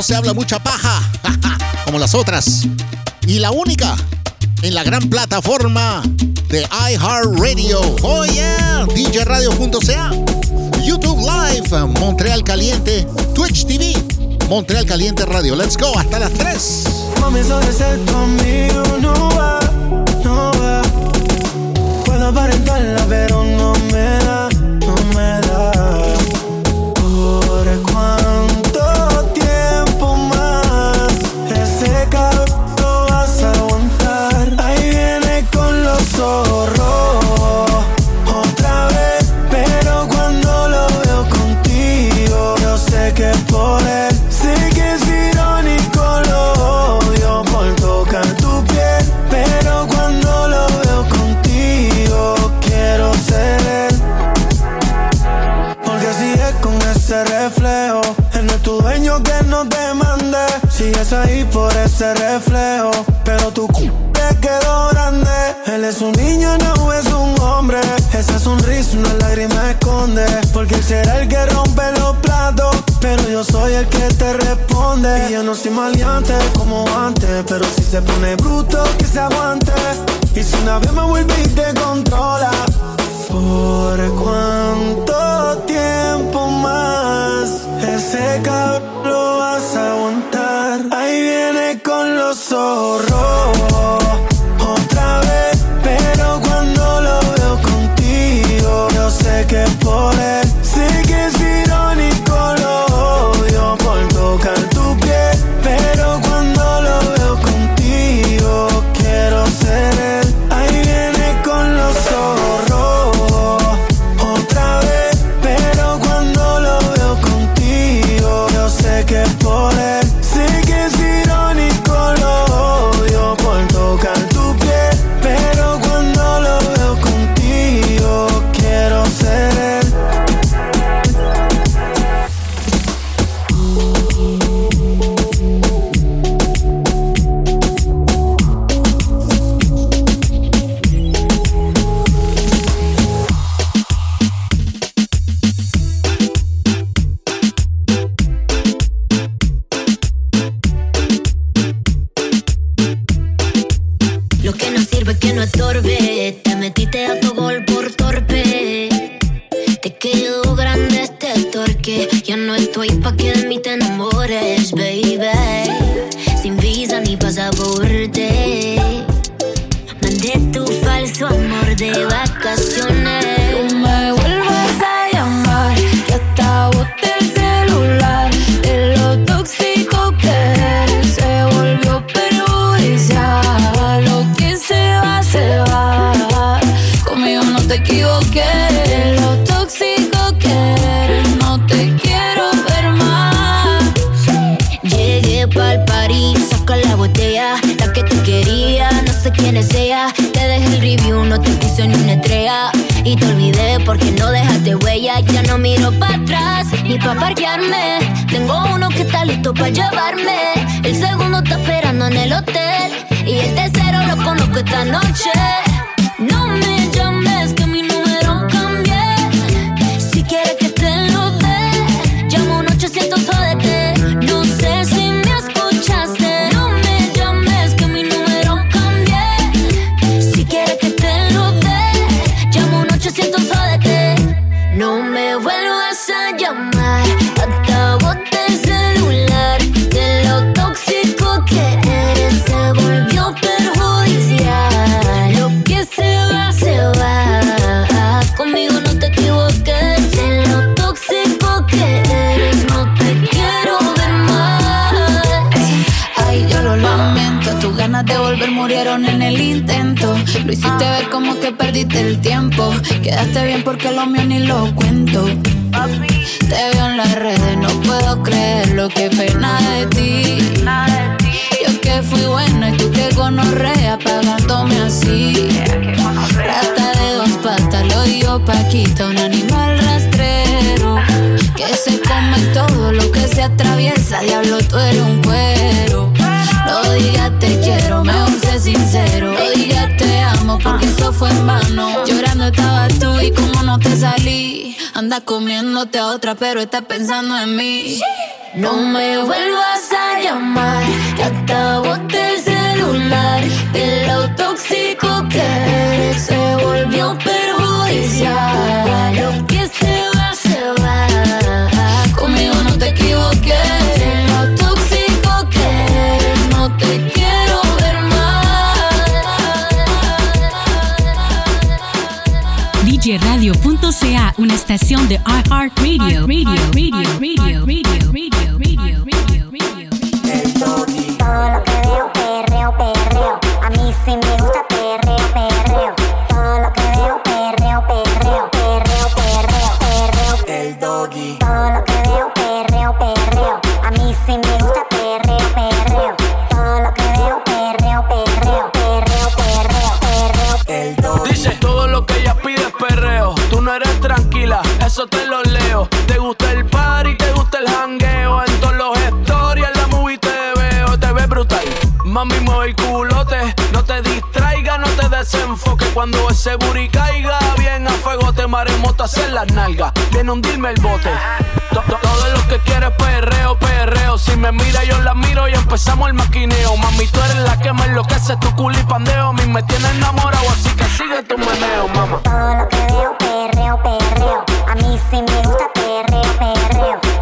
no 0.00 0.04
se 0.04 0.16
habla 0.16 0.32
mucha 0.32 0.58
paja, 0.58 0.98
como 1.84 1.98
las 1.98 2.14
otras. 2.14 2.66
Y 3.26 3.38
la 3.38 3.50
única 3.50 3.94
en 4.62 4.74
la 4.74 4.82
gran 4.82 5.10
plataforma 5.10 6.00
de 6.48 6.66
iHeartRadio. 6.90 7.78
Oh 8.02 8.24
yeah, 8.24 8.86
djradio.ca, 8.86 10.10
YouTube 10.82 11.20
Live, 11.20 11.86
Montreal 12.00 12.42
Caliente, 12.44 13.06
Twitch 13.34 13.66
TV, 13.66 13.94
Montreal 14.48 14.86
Caliente 14.86 15.26
Radio. 15.26 15.54
Let's 15.54 15.76
go, 15.76 15.92
hasta 15.98 16.18
las 16.18 16.32
3. 16.32 16.84
Mami, 17.20 17.44
sobre 17.44 17.70
ser 17.70 17.98
conmigo 18.06 18.82
no 19.02 19.12
va. 19.36 19.60
Puedo 22.06 22.26
aparentarla, 22.28 23.04
pero 23.06 23.44
no 23.44 23.74
me 23.89 23.89
ese 62.00 62.14
reflejo, 62.14 62.90
pero 63.26 63.50
tu 63.52 63.66
c 63.74 63.92
te 64.14 64.36
quedó 64.40 64.88
grande. 64.90 65.30
Él 65.66 65.84
es 65.84 66.00
un 66.00 66.12
niño, 66.12 66.56
no 66.56 66.92
es 66.94 67.04
un 67.12 67.38
hombre. 67.40 67.78
Esa 68.14 68.38
sonrisa 68.38 68.96
una 68.96 69.12
lágrima 69.14 69.70
esconde, 69.70 70.24
porque 70.54 70.76
él 70.76 70.82
será 70.82 71.20
el 71.20 71.28
que 71.28 71.44
rompe 71.46 71.82
los 71.98 72.16
platos. 72.16 72.74
Pero 73.02 73.22
yo 73.28 73.44
soy 73.44 73.74
el 73.74 73.86
que 73.88 74.08
te 74.14 74.32
responde. 74.32 75.26
Y 75.28 75.32
yo 75.34 75.42
no 75.42 75.54
soy 75.54 75.72
maleante 75.72 76.32
como 76.54 76.86
antes, 76.96 77.44
pero 77.46 77.66
si 77.76 77.82
se 77.82 78.00
pone 78.00 78.34
bruto, 78.36 78.82
que 78.96 79.04
se 79.04 79.20
aguante. 79.20 79.72
Y 80.34 80.42
si 80.42 80.56
una 80.62 80.78
vez 80.78 80.92
me 80.92 81.02
vuelve 81.02 81.34
y 81.44 81.48
te 81.48 81.74
controla, 81.74 82.50
¿por 83.28 83.98
cuánto 84.14 85.64
tiempo 85.66 86.46
más 86.46 87.50
ese 87.86 88.40
cabrón 88.42 89.04
lo 89.04 89.38
vas 89.38 89.76
a 89.76 89.92
aguantar? 89.92 90.80
Ahí 90.92 91.20
viene 91.20 91.79
el 362.62 362.74
culote. 362.76 363.54
No 363.72 363.84
te 363.84 364.02
distraiga, 364.02 364.78
no 364.78 364.86
te 364.88 365.08
desenfoque. 365.08 365.86
Cuando 365.94 366.28
ese 366.30 366.56
booty 366.56 366.88
caiga, 366.88 367.38
bien 367.58 367.86
a 367.86 367.90
fuego 367.90 368.32
te 368.32 368.46
maremotas 368.46 369.16
en 369.18 369.34
las 369.34 369.52
nalgas. 369.52 369.92
Viene 370.12 370.30
a 370.30 370.32
hundirme 370.32 370.70
el 370.70 370.80
bote. 370.80 371.10
Todo 371.70 372.28
lo 372.34 372.48
que 372.48 372.58
quieres 372.60 372.90
perreo, 372.92 373.58
perreo. 373.58 374.18
Si 374.18 374.36
me 374.36 374.52
mira, 374.52 374.84
yo 374.84 375.00
la 375.00 375.14
miro 375.14 375.48
y 375.48 375.54
empezamos 375.54 376.08
el 376.08 376.14
maquineo. 376.14 376.76
Mami, 376.76 377.06
tú 377.08 377.20
eres 377.20 377.36
la 377.36 377.58
que 377.58 377.72
me 377.72 377.84
enloquece, 377.84 378.36
tu 378.36 378.54
culipandeo. 378.56 379.28
A 379.28 379.32
mí 379.32 379.46
me 379.46 379.62
tiene 379.62 379.88
enamorado, 379.90 380.48
así 380.50 380.70
que 380.70 380.84
sigue 380.84 381.22
tu 381.22 381.38
meneo, 381.38 381.88
mamá. 381.94 382.20
Todo 382.22 382.54
lo 382.54 382.68
que 382.68 382.76
veo, 382.76 383.16
perreo, 383.18 383.82
perreo. 383.82 384.44
A 384.66 384.74
mí 384.74 385.00
sí 385.10 385.22
me 385.22 385.42
gusta 385.42 385.70
perreo, 385.74 386.38
perreo. 386.38 387.19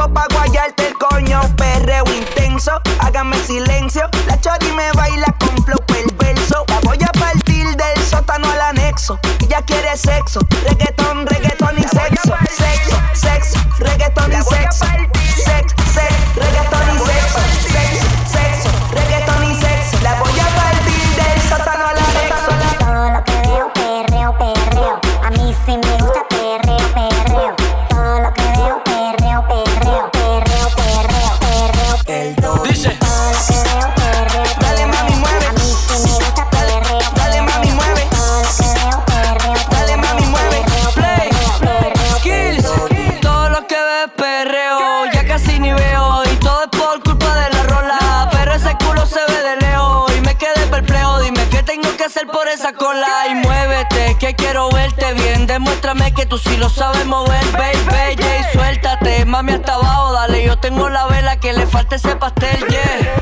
tiempo 0.00 0.14
pa' 0.14 0.26
guayarte 0.32 0.88
el 0.88 0.94
coño. 0.94 1.40
Perreo 1.56 2.04
intenso, 2.14 2.72
hágame 3.00 3.36
silencio. 3.38 4.08
La 4.26 4.40
chori 4.40 4.72
me 4.72 4.90
baila 4.92 5.34
tú 56.30 56.38
sí 56.38 56.56
lo 56.56 56.70
sabes 56.70 57.04
mover, 57.06 57.44
baby. 57.52 58.16
Yeah. 58.16 58.52
Suéltate, 58.52 59.24
mami, 59.26 59.52
hasta 59.52 59.74
abajo, 59.74 60.12
dale. 60.12 60.44
Yo 60.44 60.56
tengo 60.56 60.88
la 60.88 61.06
vela 61.06 61.36
que 61.36 61.52
le 61.52 61.66
falta 61.66 61.96
ese 61.96 62.14
pastel, 62.16 62.64
yeah. 62.68 63.19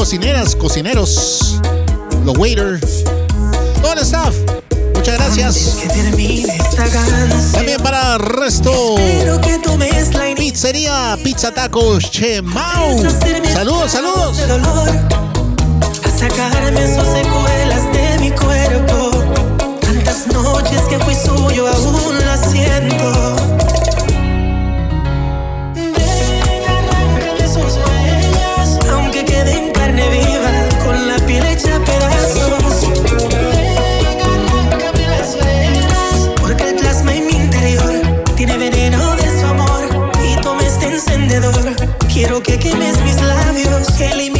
cocineras, 0.00 0.56
cocineros, 0.56 1.60
los 2.24 2.38
waiters, 2.38 3.04
todo 3.82 3.92
el 3.92 3.98
staff. 3.98 4.34
Muchas 4.94 5.18
gracias. 5.18 5.76
También 7.52 7.82
para 7.82 8.16
Resto. 8.16 8.94
Pizzería 10.36 11.18
Pizza 11.22 11.52
Tacos 11.52 12.10
Chemau. 12.10 12.98
Saludos, 13.52 13.92
saludos. 13.92 14.38
Este 16.06 16.30
sacarme 16.30 16.86
sus 16.86 17.06
secuelas 17.06 17.92
de 17.92 18.18
mi 18.20 18.30
cuerpo. 18.30 19.10
Tantas 19.82 20.26
noches 20.28 20.80
que 20.88 20.98
fui 21.00 21.14
suyo, 21.14 21.68
aún 21.68 22.18
las 22.24 22.50
siento. 22.50 23.49
lo 42.40 42.42
que 42.42 42.58
quemes 42.58 43.02
mis 43.02 43.20
labios. 43.20 44.00
Elimina 44.00 44.39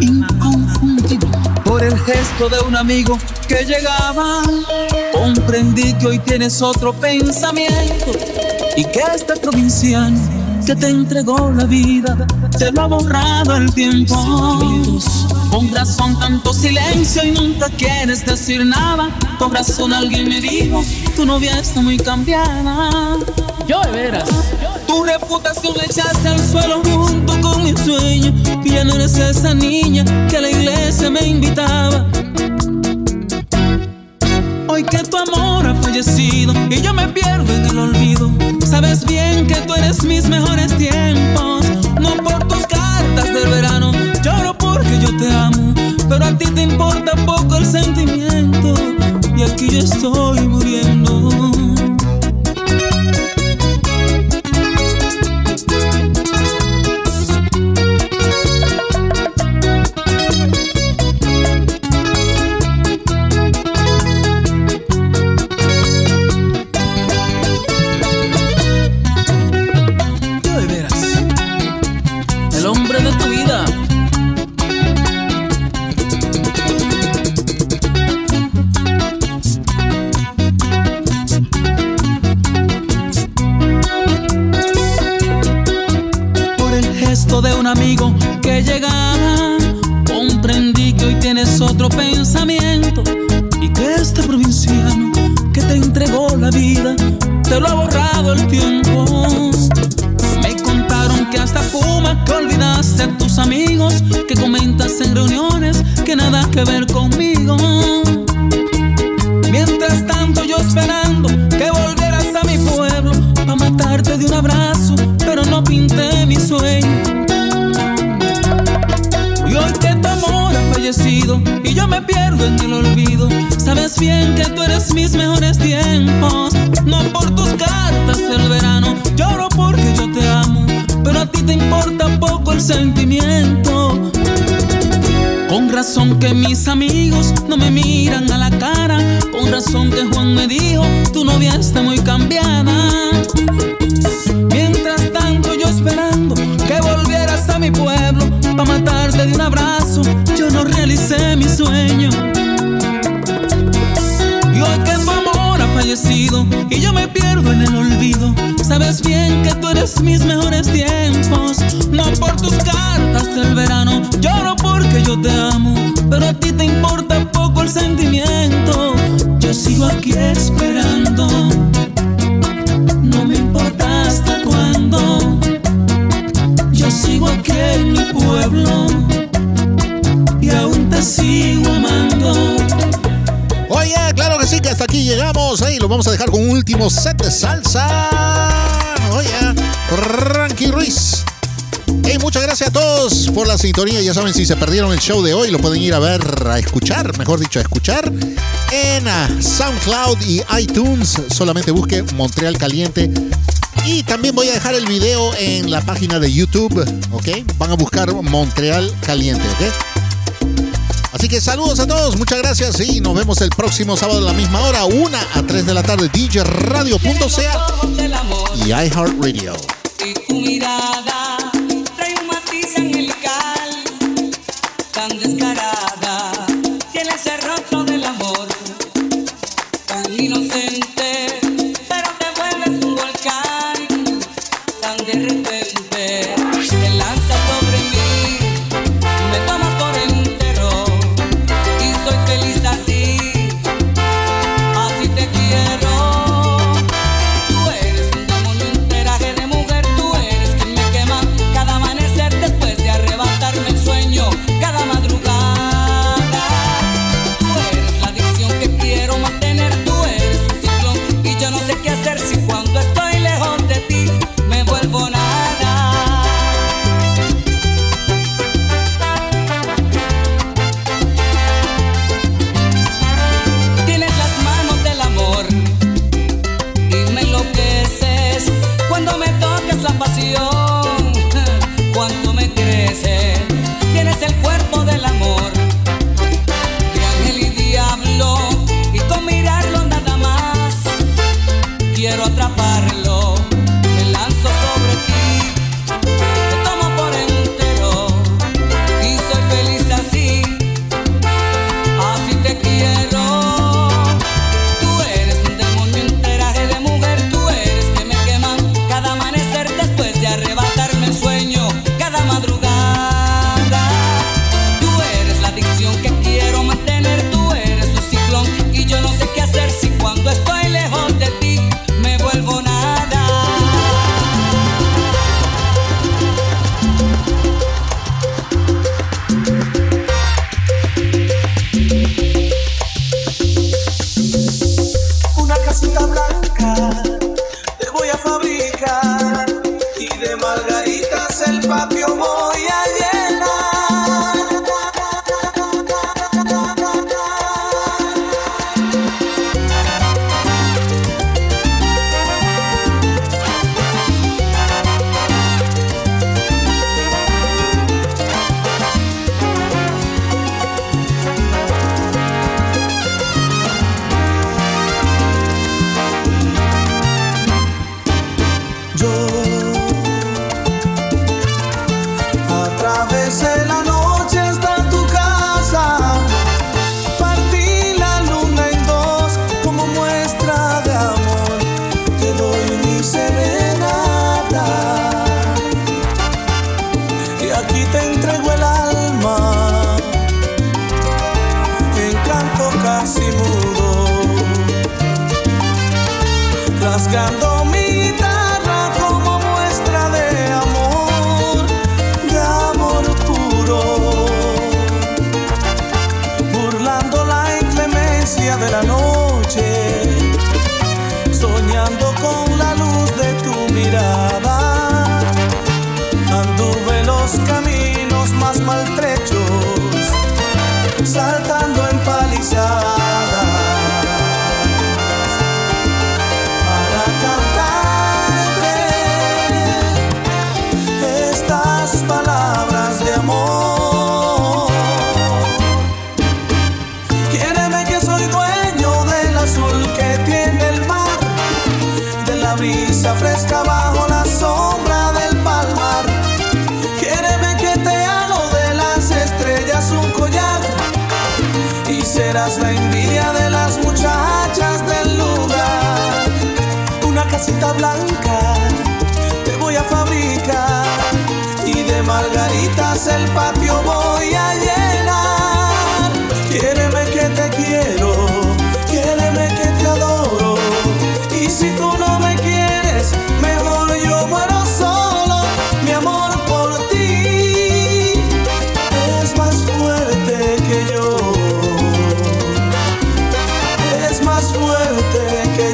Inconfundible 0.00 1.28
por 1.64 1.84
el 1.84 1.98
gesto 1.98 2.48
de 2.48 2.58
un 2.66 2.74
amigo 2.76 3.18
que 3.46 3.64
llegaba, 3.64 4.40
comprendí 5.12 5.92
que 5.94 6.06
hoy 6.06 6.18
tienes 6.20 6.62
otro 6.62 6.94
pensamiento 6.94 8.12
y 8.74 8.84
que 8.84 9.00
este 9.14 9.36
provinciano 9.36 10.18
que 10.64 10.74
te 10.74 10.88
entregó 10.88 11.50
la 11.50 11.64
vida 11.64 12.26
te 12.58 12.72
lo 12.72 12.80
ha 12.80 12.86
borrado 12.86 13.56
el 13.56 13.72
tiempo. 13.74 14.16
Con 15.50 15.72
razón 15.74 16.18
tanto 16.18 16.54
silencio 16.54 17.22
y 17.24 17.32
nunca 17.32 17.68
quieres 17.68 18.24
decir 18.24 18.64
nada. 18.64 19.10
Con 19.38 19.54
razón 19.54 19.92
alguien 19.92 20.28
me 20.28 20.40
dijo, 20.40 20.82
tu 21.14 21.26
novia 21.26 21.58
está 21.58 21.82
muy 21.82 21.98
cambiada. 21.98 23.16
Yo 23.68 23.80
de 23.82 23.90
veras. 23.90 24.28
Tu 24.86 25.04
reputación 25.04 25.74
echaste 25.84 26.28
al 26.28 26.40
suelo 26.40 26.80
junto 26.82 27.40
con 27.40 27.62
mi 27.62 27.76
sueño. 27.76 28.32
Y 28.66 28.70
ya 28.70 28.82
no 28.82 28.94
eres 28.94 29.16
esa 29.16 29.54
niña 29.54 30.04
que 30.28 30.38
a 30.38 30.40
la 30.40 30.50
iglesia 30.50 31.08
me 31.08 31.20
invitaba. 31.24 32.04
Hoy 34.66 34.82
que 34.82 34.98
tu 35.04 35.16
amor 35.16 35.68
ha 35.68 35.74
fallecido 35.76 36.52
y 36.68 36.80
yo 36.82 36.92
me 36.92 37.06
pierdo 37.06 37.54
en 37.54 37.64
el 37.66 37.78
olvido. 37.78 38.28
Sabes 38.66 39.06
bien 39.06 39.46
que 39.46 39.54
tú 39.68 39.74
eres 39.74 40.02
mis 40.02 40.28
mejores 40.28 40.76
tiempos. 40.76 41.64
No 42.00 42.16
por 42.24 42.48
tus 42.48 42.66
cartas 42.66 43.32
del 43.32 43.48
verano, 43.50 43.92
lloro 44.24 44.58
porque 44.58 44.98
yo 45.00 45.16
te 45.16 45.30
amo. 45.32 45.72
Pero 46.08 46.24
a 46.24 46.36
ti 46.36 46.46
te 46.46 46.62
importa 46.62 47.12
poco 47.24 47.58
el 47.58 47.66
sentimiento. 47.66 48.74
Y 49.36 49.42
aquí 49.42 49.68
yo 49.70 49.78
estoy 49.78 50.40
muriendo. 50.40 51.55
Sintonía. 193.56 194.00
Ya 194.00 194.14
saben, 194.14 194.34
si 194.34 194.46
se 194.46 194.56
perdieron 194.56 194.92
el 194.92 194.98
show 194.98 195.22
de 195.22 195.34
hoy, 195.34 195.50
lo 195.50 195.58
pueden 195.58 195.82
ir 195.82 195.94
a 195.94 195.98
ver, 195.98 196.22
a 196.46 196.58
escuchar, 196.58 197.16
mejor 197.18 197.38
dicho, 197.38 197.58
a 197.58 197.62
escuchar 197.62 198.10
en 198.72 199.08
ah, 199.08 199.28
SoundCloud 199.40 200.20
y 200.26 200.42
iTunes. 200.58 201.20
Solamente 201.34 201.70
busque 201.70 202.02
Montreal 202.14 202.58
Caliente. 202.58 203.10
Y 203.84 204.02
también 204.02 204.34
voy 204.34 204.48
a 204.48 204.52
dejar 204.52 204.74
el 204.74 204.86
video 204.86 205.32
en 205.38 205.70
la 205.70 205.80
página 205.80 206.18
de 206.18 206.32
YouTube, 206.32 206.80
¿ok? 207.12 207.28
Van 207.58 207.70
a 207.70 207.74
buscar 207.74 208.12
Montreal 208.12 208.92
Caliente, 209.00 209.44
¿ok? 209.48 209.96
Así 211.12 211.28
que 211.28 211.40
saludos 211.40 211.80
a 211.80 211.86
todos, 211.86 212.16
muchas 212.16 212.38
gracias 212.38 212.78
y 212.80 213.00
nos 213.00 213.14
vemos 213.14 213.40
el 213.40 213.48
próximo 213.48 213.96
sábado 213.96 214.18
a 214.18 214.32
la 214.32 214.32
misma 214.34 214.60
hora, 214.60 214.84
1 214.84 215.16
a 215.34 215.42
3 215.42 215.64
de 215.64 215.72
la 215.74 215.82
tarde, 215.82 216.10
djradio.ca 216.12 217.66
y 218.64 218.68
iHeartRadio. 218.68 219.75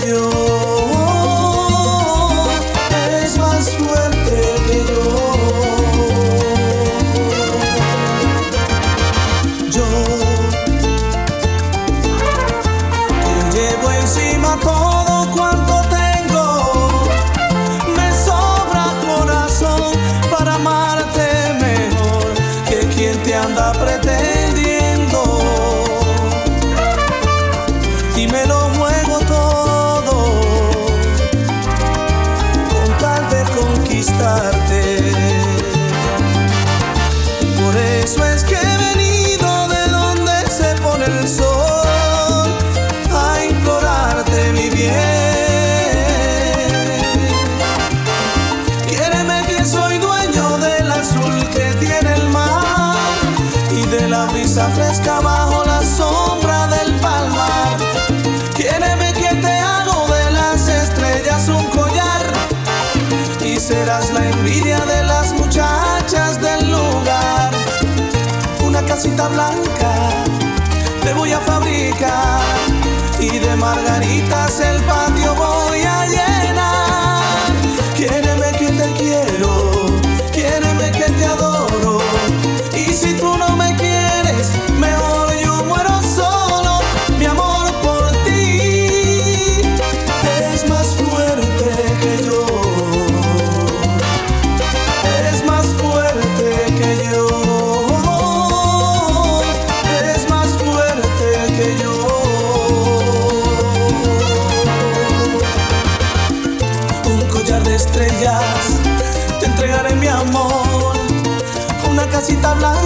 you. 0.01 0.31
voy 71.14 71.32
a 71.32 71.40
fabricar 71.40 72.40
y 73.20 73.39
de 73.39 73.56
margaritas 73.56 74.60
el 74.60 74.82
patio 74.82 75.34
voy 75.34 75.82
a 75.82 76.06
llenar. 76.06 76.21
tabla 112.43 112.81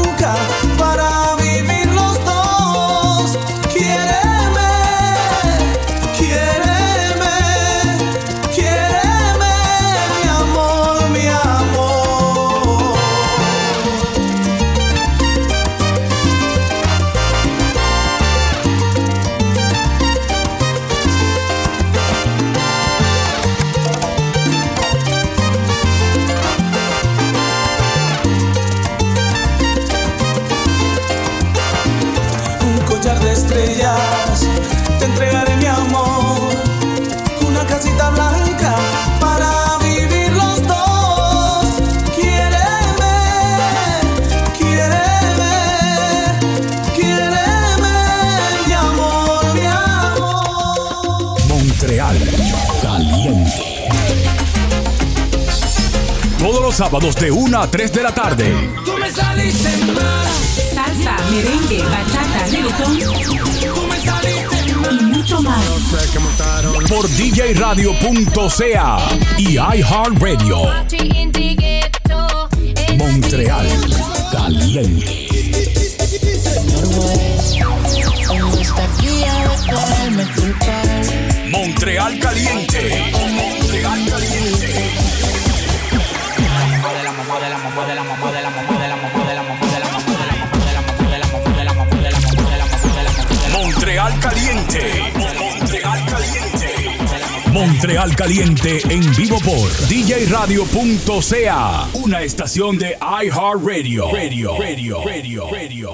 sábados 56.77 57.16
de 57.16 57.31
1 57.31 57.59
a 57.59 57.70
3 57.70 57.90
de 57.90 58.03
la 58.03 58.12
tarde. 58.12 58.53
Tú 58.85 58.98
me 58.98 59.11
saliste 59.11 59.78
mal. 59.94 60.27
Salsa, 60.74 61.16
merengue, 61.31 61.82
bachata, 61.82 62.47
reggaetón. 62.51 62.98
Tú 63.74 63.86
me 63.86 63.98
saliste 63.98 64.74
mal. 64.74 65.01
Y 65.01 65.05
mucho 65.05 65.40
más. 65.40 65.65
No 65.65 65.98
sé 65.98 66.19
montaron. 66.19 66.85
Por 66.86 67.09
djradio.ca 67.09 68.98
y 69.39 69.55
iHeartRadio. 69.55 70.59
Montreal. 72.98 73.66
Caliente. 74.31 75.28
Montreal 81.51 82.19
Caliente. 82.19 83.35
Real 97.97 98.14
Caliente 98.14 98.82
en 98.90 99.01
vivo 99.16 99.39
por 99.39 99.70
djradio.ca, 99.89 100.28
una 101.94 102.20
estación 102.20 102.77
de 102.77 102.94
iHeartRadio. 103.01 104.12
Radio, 104.12 104.59
radio, 104.59 105.02
radio, 105.02 105.51
radio. 105.51 105.85